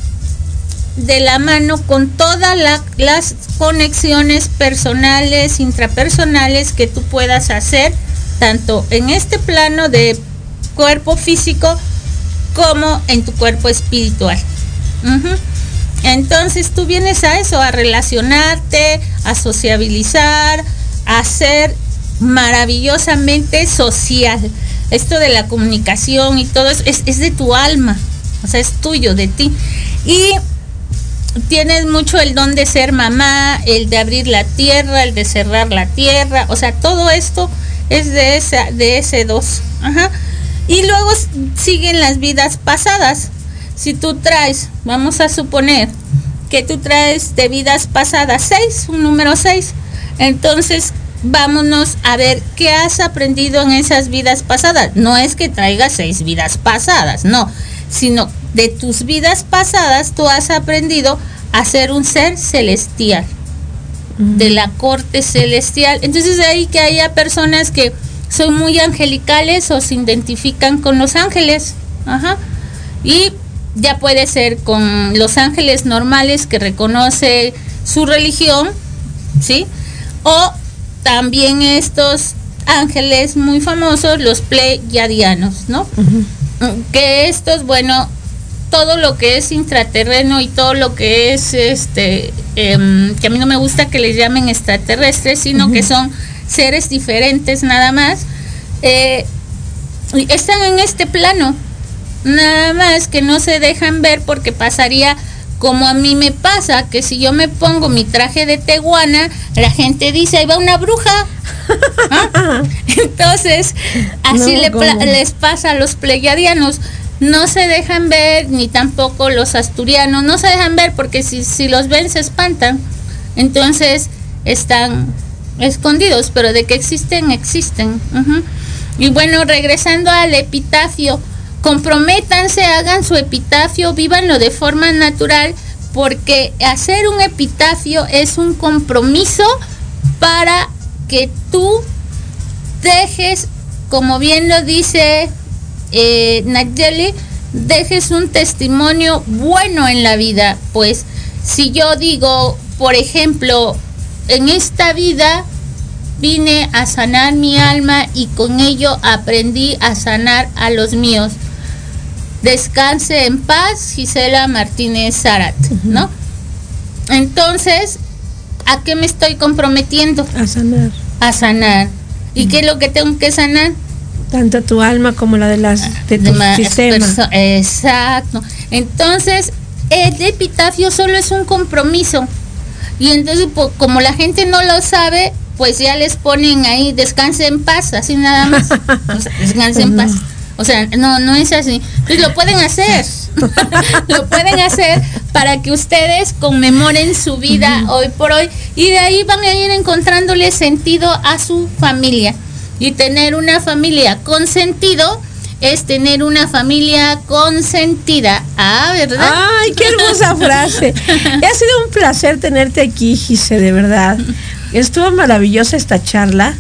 [0.94, 7.92] de la mano con todas la- las conexiones personales, intrapersonales que tú puedas hacer,
[8.38, 10.16] tanto en este plano de
[10.74, 11.78] cuerpo físico
[12.54, 14.38] como en tu cuerpo espiritual.
[16.02, 20.62] Entonces tú vienes a eso, a relacionarte, a sociabilizar,
[21.06, 21.74] a ser
[22.20, 24.38] maravillosamente social.
[24.90, 27.96] Esto de la comunicación y todo eso es, es de tu alma,
[28.44, 29.50] o sea, es tuyo, de ti.
[30.04, 30.32] Y
[31.48, 35.72] tienes mucho el don de ser mamá, el de abrir la tierra, el de cerrar
[35.72, 37.50] la tierra, o sea, todo esto
[37.90, 39.62] es de esa, de ese dos.
[40.66, 41.10] Y luego
[41.56, 43.30] siguen las vidas pasadas.
[43.76, 45.88] Si tú traes, vamos a suponer
[46.48, 49.74] que tú traes de vidas pasadas seis, un número seis,
[50.18, 50.92] entonces
[51.24, 54.94] vámonos a ver qué has aprendido en esas vidas pasadas.
[54.94, 57.50] No es que traigas seis vidas pasadas, no,
[57.90, 61.18] sino de tus vidas pasadas tú has aprendido
[61.52, 63.24] a ser un ser celestial,
[64.18, 65.98] de la corte celestial.
[66.02, 67.92] Entonces de ahí que haya personas que
[68.34, 71.74] son muy angelicales o se identifican con los ángeles.
[72.06, 72.36] Ajá.
[73.02, 73.32] Y
[73.74, 77.54] ya puede ser con los ángeles normales que reconoce
[77.84, 78.70] su religión,
[79.40, 79.66] ¿sí?
[80.22, 80.52] O
[81.02, 82.34] también estos
[82.66, 85.86] ángeles muy famosos, los pleyadianos, ¿no?
[86.92, 88.08] Que estos, bueno,
[88.70, 93.38] todo lo que es intraterreno y todo lo que es este em, que a mí
[93.38, 96.10] no me gusta que les llamen extraterrestres sino que son
[96.46, 98.26] seres diferentes nada más
[98.82, 99.26] eh,
[100.28, 101.54] están en este plano
[102.24, 105.16] nada más que no se dejan ver porque pasaría
[105.58, 109.70] como a mí me pasa que si yo me pongo mi traje de teguana la
[109.70, 111.26] gente dice ahí va una bruja
[112.10, 112.62] ¿Ah?
[112.96, 113.74] entonces
[114.22, 116.80] así les pasa a los pleyadianos
[117.20, 121.68] no se dejan ver ni tampoco los asturianos no se dejan ver porque si, si
[121.68, 122.80] los ven se espantan.
[123.36, 124.10] Entonces
[124.44, 125.12] están
[125.58, 128.00] escondidos pero de que existen existen
[128.98, 131.20] y bueno regresando al epitafio
[131.62, 135.54] comprométanse hagan su epitafio vívanlo de forma natural
[135.94, 139.44] porque hacer un epitafio es un compromiso
[140.18, 140.68] para
[141.08, 141.80] que tú
[142.82, 143.46] dejes,
[143.88, 145.30] como bien lo dice
[145.92, 147.14] eh, Nayeli,
[147.52, 150.58] dejes un testimonio bueno en la vida.
[150.72, 151.04] Pues
[151.44, 153.76] si yo digo, por ejemplo,
[154.28, 155.44] en esta vida
[156.20, 161.32] vine a sanar mi alma y con ello aprendí a sanar a los míos.
[162.42, 166.10] Descanse en paz, Gisela Martínez Zarat, ¿no?
[167.08, 167.98] Entonces,
[168.66, 170.26] ¿a qué me estoy comprometiendo?
[170.36, 170.90] A sanar.
[171.20, 171.88] A sanar.
[172.34, 173.72] ¿Y qué es lo que tengo que sanar?
[174.30, 176.96] Tanto tu alma como la de las de tu Demás sistema.
[176.96, 178.42] perso- Exacto.
[178.70, 179.52] Entonces,
[179.90, 182.26] el epitafio solo es un compromiso.
[182.98, 187.46] Y entonces, po- como la gente no lo sabe, pues ya les ponen ahí descanse
[187.46, 188.70] en paz, así nada más.
[188.70, 190.12] O sea, descanse en paz.
[190.56, 191.82] O sea, no, no es así.
[192.06, 193.04] Pues lo pueden hacer.
[194.08, 195.02] lo pueden hacer
[195.32, 199.70] para que ustedes conmemoren su vida hoy por hoy y de ahí van a ir
[199.72, 202.34] encontrándole sentido a su familia.
[202.78, 205.20] Y tener una familia con sentido
[205.72, 208.42] es tener una familia consentida.
[208.56, 209.32] Ah, ¿verdad?
[209.62, 210.94] Ay, qué hermosa frase.
[210.96, 214.18] Ha sido un placer tenerte aquí, Gise, de verdad.
[214.72, 216.54] Estuvo maravillosa esta charla.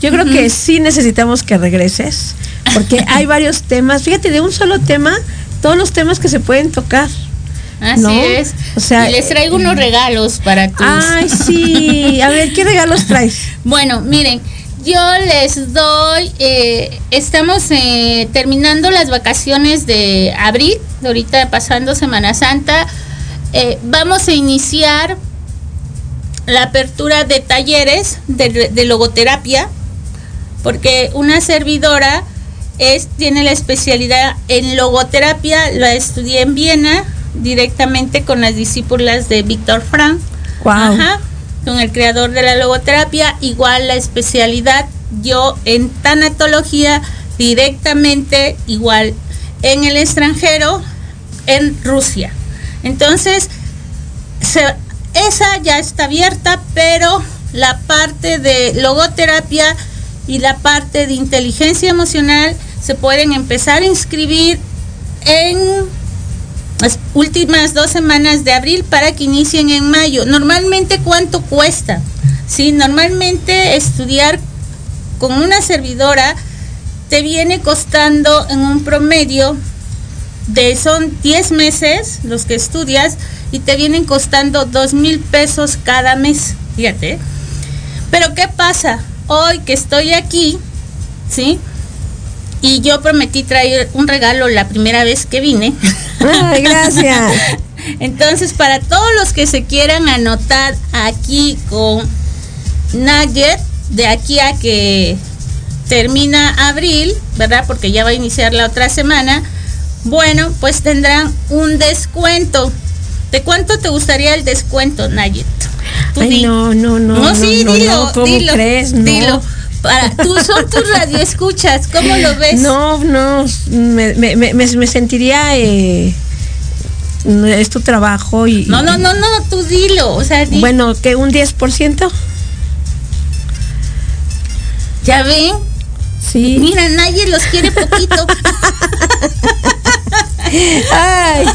[0.00, 2.34] Yo creo que sí necesitamos que regreses,
[2.72, 4.02] porque hay varios temas.
[4.02, 5.12] Fíjate, de un solo tema,
[5.60, 7.08] todos los temas que se pueden tocar.
[7.80, 8.10] Así ¿no?
[8.10, 8.54] es.
[8.76, 10.86] O sea, y les traigo unos regalos para tus.
[10.86, 12.20] Ay, sí.
[12.20, 13.38] A ver, ¿qué regalos traes?
[13.64, 14.40] Bueno, miren,
[14.84, 22.86] yo les doy, eh, estamos eh, terminando las vacaciones de abril, ahorita pasando Semana Santa,
[23.52, 25.16] eh, vamos a iniciar
[26.46, 29.68] la apertura de talleres de, de logoterapia,
[30.62, 32.22] porque una servidora
[32.78, 39.42] es, tiene la especialidad en logoterapia, la estudié en Viena directamente con las discípulas de
[39.42, 40.20] Víctor Frank.
[40.64, 41.20] Ajá,
[41.68, 44.86] con el creador de la logoterapia, igual la especialidad
[45.20, 47.02] yo en tanatología
[47.36, 49.12] directamente igual
[49.60, 50.82] en el extranjero
[51.46, 52.32] en Rusia.
[52.82, 53.50] Entonces,
[55.12, 57.22] esa ya está abierta, pero
[57.52, 59.76] la parte de logoterapia
[60.26, 64.58] y la parte de inteligencia emocional se pueden empezar a inscribir
[65.26, 65.58] en
[66.80, 70.26] las últimas dos semanas de abril para que inicien en mayo.
[70.26, 72.00] Normalmente, ¿cuánto cuesta?
[72.46, 74.38] Sí, normalmente estudiar
[75.18, 76.36] con una servidora
[77.08, 79.56] te viene costando en un promedio
[80.46, 83.16] de son 10 meses los que estudias
[83.52, 86.54] y te vienen costando dos mil pesos cada mes.
[86.76, 87.18] Fíjate.
[88.10, 89.00] Pero ¿qué pasa?
[89.26, 90.58] Hoy que estoy aquí,
[91.30, 91.58] ¿sí?
[92.60, 95.72] Y yo prometí traer un regalo la primera vez que vine.
[96.20, 97.32] Ay, gracias.
[98.00, 102.08] Entonces, para todos los que se quieran anotar aquí con
[102.92, 103.60] Nugget,
[103.90, 105.16] de aquí a que
[105.88, 107.64] termina abril, ¿verdad?
[107.66, 109.42] Porque ya va a iniciar la otra semana.
[110.04, 112.72] Bueno, pues tendrán un descuento.
[113.32, 115.08] ¿De cuánto te gustaría el descuento?
[116.14, 117.18] Tú Ay, no, no, no.
[117.18, 118.92] No, sí, no, dilo, no, ¿cómo dilo, crees?
[118.92, 119.04] No.
[119.04, 119.42] dilo.
[119.82, 122.60] Para, tú son tus radioescuchas, ¿cómo lo ves?
[122.60, 126.12] No, no, me, me, me, me sentiría, eh,
[127.46, 128.64] es tu trabajo y...
[128.66, 132.10] No, no, no, no, tú dilo, o sea, di- Bueno, que un 10%.
[135.04, 135.54] ¿ya ven?
[136.32, 136.58] Sí.
[136.60, 138.26] Mira, nadie los quiere poquito.
[140.92, 141.46] Ay,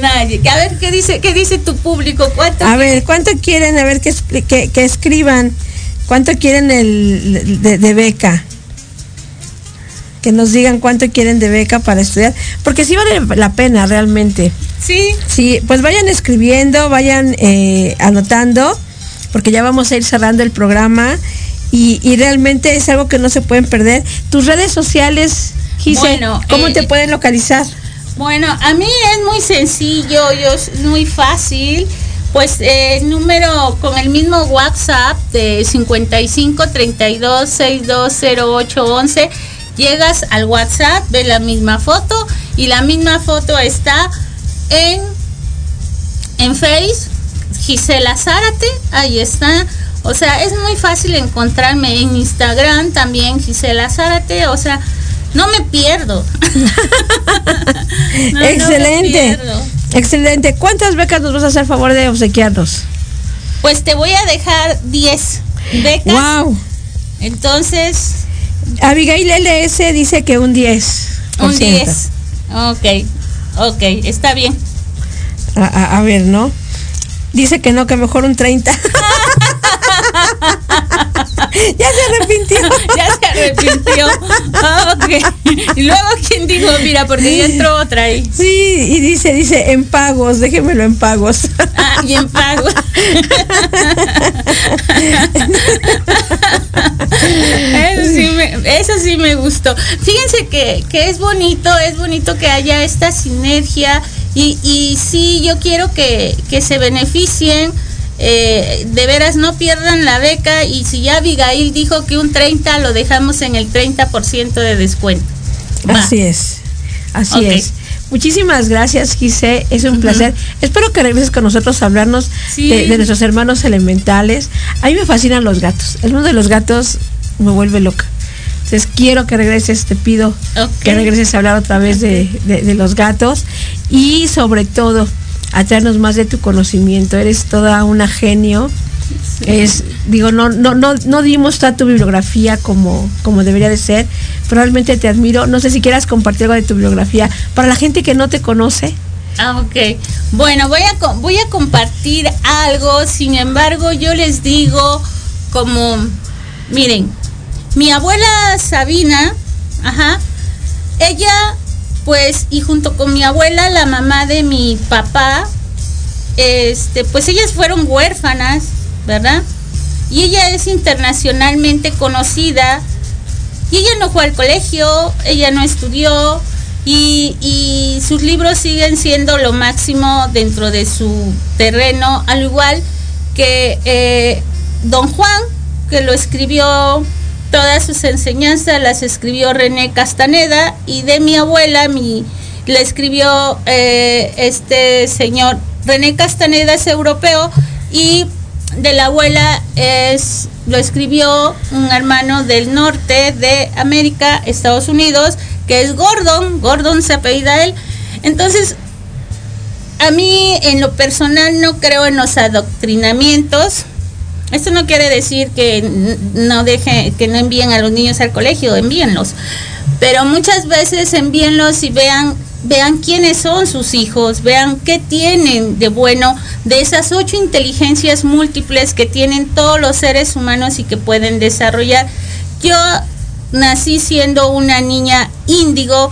[0.00, 0.40] Nadie.
[0.48, 2.28] A ver, ¿qué dice, qué dice tu público?
[2.34, 2.64] ¿Cuánto?
[2.64, 3.78] a ver, ¿cuánto quieren?
[3.78, 5.52] A ver, que, que, que escriban.
[6.06, 8.44] ¿Cuánto quieren el de, de beca?
[10.20, 12.34] Que nos digan cuánto quieren de beca para estudiar.
[12.62, 14.52] Porque sí vale la pena realmente.
[14.84, 15.08] Sí.
[15.26, 18.78] Sí, pues vayan escribiendo, vayan eh, anotando,
[19.32, 21.16] porque ya vamos a ir cerrando el programa
[21.70, 24.02] y, y realmente es algo que no se pueden perder.
[24.30, 25.52] Tus redes sociales,
[26.00, 27.66] Bueno, ¿cómo eh, te pueden localizar?
[28.16, 31.86] Bueno, a mí es muy sencillo, yo es muy fácil.
[32.32, 39.30] Pues eh, número con el mismo WhatsApp de 55 32 6208 11
[39.76, 42.14] llegas al WhatsApp, ves la misma foto
[42.56, 44.10] y la misma foto está
[44.70, 45.02] en
[46.38, 47.08] en Face
[47.60, 49.66] Gisela Zárate, ahí está.
[50.02, 54.80] O sea, es muy fácil encontrarme en Instagram también Gisela Zárate, o sea,
[55.34, 56.24] no me pierdo.
[58.14, 59.08] No, no me Excelente.
[59.10, 59.62] pierdo.
[59.94, 60.54] Excelente.
[60.56, 62.82] ¿Cuántas becas nos vas a hacer favor de obsequiarnos?
[63.60, 65.40] Pues te voy a dejar 10
[65.82, 66.12] becas.
[66.14, 66.56] Wow.
[67.20, 68.12] Entonces,
[68.80, 71.08] Abigail LS dice que un 10.
[71.40, 72.08] un 10.
[72.54, 72.84] Ok,
[73.58, 74.56] ok, está bien.
[75.56, 76.50] A, a- a ver, ¿no?
[77.32, 78.72] Dice que no, que mejor un 30.
[81.78, 82.58] ya se arrepintió.
[82.96, 84.06] ya se arrepintió.
[84.64, 85.10] Ah, ok.
[85.76, 86.70] Y luego, ¿quién dijo?
[86.82, 88.22] Mira, porque ya entró otra ahí.
[88.32, 91.48] Sí, y dice, dice, en pagos, déjemelo en pagos.
[91.76, 92.68] Ah, y en pago.
[97.88, 99.74] Eso sí, me, eso sí me gustó.
[99.76, 104.00] Fíjense que, que es bonito, es bonito que haya esta sinergia
[104.34, 107.72] y, y sí, yo quiero que, que se beneficien.
[108.18, 112.78] Eh, de veras no pierdan la beca y si ya Abigail dijo que un 30
[112.78, 115.24] lo dejamos en el 30% de descuento.
[115.88, 115.98] Va.
[115.98, 116.58] Así es,
[117.14, 117.72] así es.
[118.10, 119.66] Muchísimas gracias, Gise.
[119.70, 120.34] Es un placer.
[120.60, 122.68] Espero que regreses con nosotros a hablarnos Sí.
[122.68, 124.50] de, de nuestros hermanos elementales.
[124.82, 125.96] A mí me fascinan los gatos.
[126.02, 126.98] El mundo de los gatos
[127.38, 128.04] me vuelve loca.
[128.64, 130.34] Entonces quiero que regreses, te pido
[130.82, 133.44] que regreses a hablar otra vez de, de- de los gatos
[133.90, 135.08] y sobre todo
[135.52, 137.16] a traernos más de tu conocimiento.
[137.16, 138.70] Eres toda una genio.
[139.46, 144.06] Es, digo, no, no, no, no dimos toda tu bibliografía como, como debería de ser,
[144.48, 145.46] pero realmente te admiro.
[145.46, 148.40] No sé si quieras compartir algo de tu bibliografía para la gente que no te
[148.40, 148.94] conoce.
[149.38, 149.98] Ah, ok.
[150.32, 155.02] Bueno, voy a, voy a compartir algo, sin embargo, yo les digo
[155.50, 155.96] como,
[156.70, 157.10] miren,
[157.74, 159.34] mi abuela Sabina,
[159.82, 160.18] ajá,
[160.98, 161.56] ella,
[162.04, 165.48] pues, y junto con mi abuela, la mamá de mi papá,
[166.36, 168.64] este, pues ellas fueron huérfanas,
[169.06, 169.42] ¿verdad?
[170.10, 172.80] Y ella es internacionalmente conocida
[173.70, 174.86] y ella no fue al colegio,
[175.24, 176.40] ella no estudió
[176.84, 182.82] y, sus libros siguen siendo lo máximo dentro de su terreno, al igual
[183.34, 184.42] que eh,
[184.82, 185.42] Don Juan,
[185.88, 187.04] que lo escribió,
[187.52, 192.24] todas sus enseñanzas las escribió René Castaneda y de mi abuela, mi,
[192.66, 197.52] la escribió eh, este señor René Castaneda es europeo
[197.92, 198.26] y
[198.76, 205.82] de la abuela es lo escribió un hermano del norte de América, Estados Unidos, que
[205.82, 207.74] es Gordon, Gordon se apellida él.
[208.22, 208.76] Entonces,
[209.98, 213.84] a mí en lo personal no creo en los adoctrinamientos.
[214.52, 215.82] Esto no quiere decir que
[216.34, 219.30] no deje, que no envíen a los niños al colegio, envíenlos.
[219.98, 222.34] Pero muchas veces envíenlos y vean,
[222.64, 228.94] vean quiénes son sus hijos, vean qué tienen de bueno de esas ocho inteligencias múltiples
[228.94, 232.06] que tienen todos los seres humanos y que pueden desarrollar.
[232.62, 232.76] Yo
[233.52, 236.10] nací siendo una niña índigo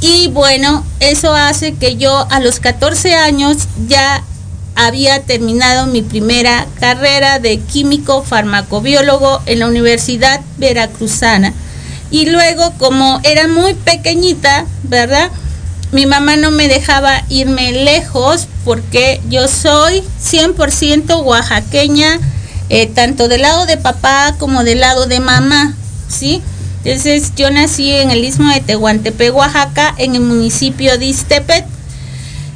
[0.00, 3.56] y bueno, eso hace que yo a los 14 años
[3.88, 4.22] ya
[4.74, 11.52] había terminado mi primera carrera de químico farmacobiólogo en la Universidad Veracruzana.
[12.10, 15.30] Y luego, como era muy pequeñita, ¿verdad?
[15.92, 22.18] Mi mamá no me dejaba irme lejos porque yo soy 100% oaxaqueña,
[22.68, 25.74] eh, tanto del lado de papá como del lado de mamá,
[26.08, 26.42] ¿sí?
[26.84, 31.64] Entonces yo nací en el istmo de Tehuantepec, Oaxaca, en el municipio de Iztepet.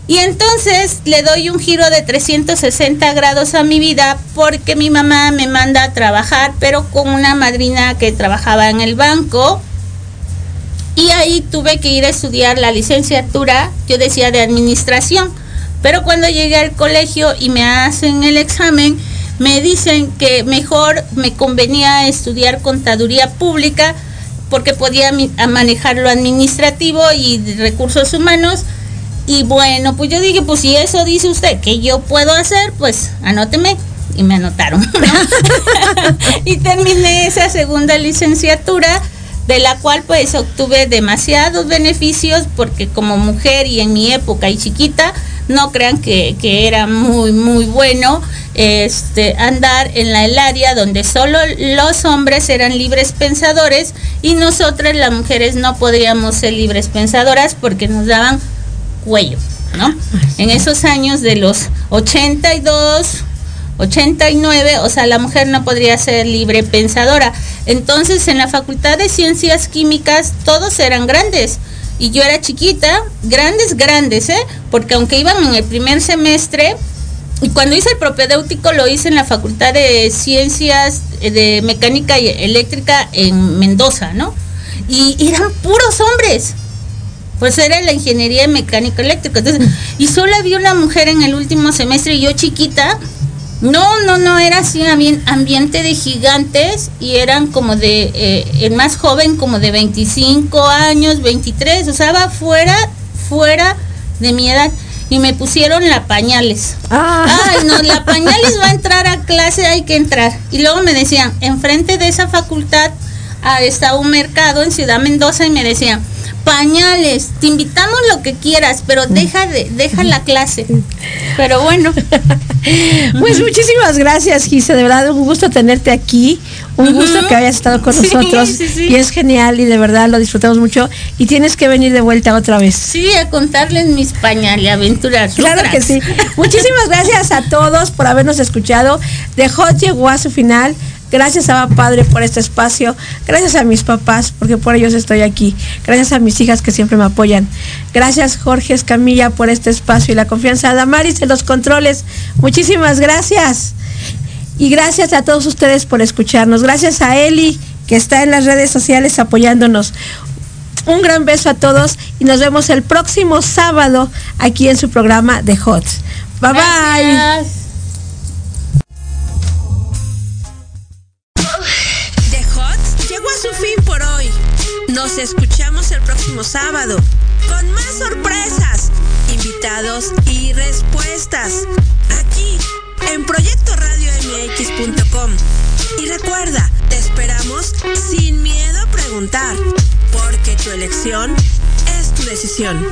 [0.09, 5.33] Y entonces le doy un giro de 360 grados a mi vida porque mi mamá
[5.33, 9.61] me manda a trabajar, pero con una madrina que trabajaba en el banco.
[10.95, 15.31] Y ahí tuve que ir a estudiar la licenciatura, yo decía de administración.
[15.83, 18.97] Pero cuando llegué al colegio y me hacen el examen,
[19.39, 23.95] me dicen que mejor me convenía estudiar contaduría pública
[24.49, 25.12] porque podía
[25.49, 28.65] manejar lo administrativo y recursos humanos.
[29.27, 33.11] Y bueno, pues yo dije, pues si eso dice usted que yo puedo hacer, pues
[33.23, 33.77] anóteme.
[34.16, 34.81] Y me anotaron.
[34.81, 34.89] ¿no?
[36.44, 39.03] y terminé esa segunda licenciatura,
[39.47, 44.57] de la cual pues obtuve demasiados beneficios, porque como mujer y en mi época y
[44.57, 45.12] chiquita,
[45.48, 48.20] no crean que, que era muy, muy bueno
[48.55, 54.97] este, andar en la, el área donde solo los hombres eran libres pensadores y nosotras
[54.97, 58.40] las mujeres no podríamos ser libres pensadoras porque nos daban
[59.07, 59.39] cuello,
[59.78, 59.95] ¿no?
[60.37, 63.07] En esos años de los 82,
[63.78, 67.33] 89, o sea, la mujer no podría ser libre pensadora.
[67.66, 71.59] Entonces, en la Facultad de Ciencias Químicas todos eran grandes
[71.99, 74.47] y yo era chiquita, grandes, grandes, ¿eh?
[74.70, 76.77] Porque aunque iban en el primer semestre,
[77.43, 82.19] y cuando hice el propedéutico lo hice en la Facultad de Ciencias eh, de Mecánica
[82.19, 84.35] y Eléctrica en Mendoza, ¿no?
[84.89, 86.55] Y eran puros hombres.
[87.39, 89.41] Pues era la ingeniería de mecánica eléctrica.
[89.41, 89.69] Entonces,
[89.99, 92.99] y solo había una mujer en el último semestre y yo chiquita.
[93.63, 98.73] No, no, no, era así ambien- ambiente de gigantes y eran como de, eh, el
[98.75, 102.77] más joven como de 25 años, 23, o sea, va fuera,
[103.29, 103.77] fuera
[104.21, 104.71] de mi edad.
[105.09, 106.75] Y me pusieron la pañales.
[106.91, 110.37] Ay, no, la pañales va a entrar a clase, hay que entrar.
[110.51, 112.91] Y luego me decían, enfrente de esa facultad
[113.43, 116.03] ah, está un mercado en Ciudad Mendoza y me decían,
[116.47, 120.64] pañales, te invitamos lo que quieras, pero deja de, deja la clase.
[121.36, 121.93] Pero bueno.
[123.20, 126.40] Pues muchísimas gracias, Gise, de verdad un gusto tenerte aquí,
[126.77, 128.89] un gusto que hayas estado con Sí, nosotros sí, sí.
[128.89, 132.35] y es genial y de verdad lo disfrutamos mucho y tienes que venir de vuelta
[132.35, 132.74] otra vez.
[132.74, 135.35] Sí, a contarles mis pañales, aventuras.
[135.36, 136.01] Claro que sí.
[136.36, 138.98] Muchísimas gracias a todos por habernos escuchado.
[139.36, 140.74] The Hot llegó a su final.
[141.11, 142.97] Gracias a Padre por este espacio.
[143.27, 145.55] Gracias a mis papás, porque por ellos estoy aquí.
[145.87, 147.49] Gracias a mis hijas que siempre me apoyan.
[147.95, 150.74] Gracias Jorge Escamilla por este espacio y la confianza.
[150.74, 152.05] Damaris en los controles.
[152.37, 153.74] Muchísimas gracias.
[154.59, 156.62] Y gracias a todos ustedes por escucharnos.
[156.62, 159.93] Gracias a Eli, que está en las redes sociales apoyándonos.
[160.87, 165.43] Un gran beso a todos y nos vemos el próximo sábado aquí en su programa
[165.43, 165.85] de Hot.
[166.41, 167.65] Bye bye.
[175.07, 176.97] Nos escuchamos el próximo sábado
[177.49, 178.91] con más sorpresas,
[179.33, 181.62] invitados y respuestas
[182.19, 182.59] aquí
[183.12, 185.31] en proyectoradiomx.com.
[186.03, 187.73] Y recuerda, te esperamos
[188.11, 189.55] sin miedo a preguntar,
[190.12, 191.33] porque tu elección
[192.01, 192.85] es tu decisión.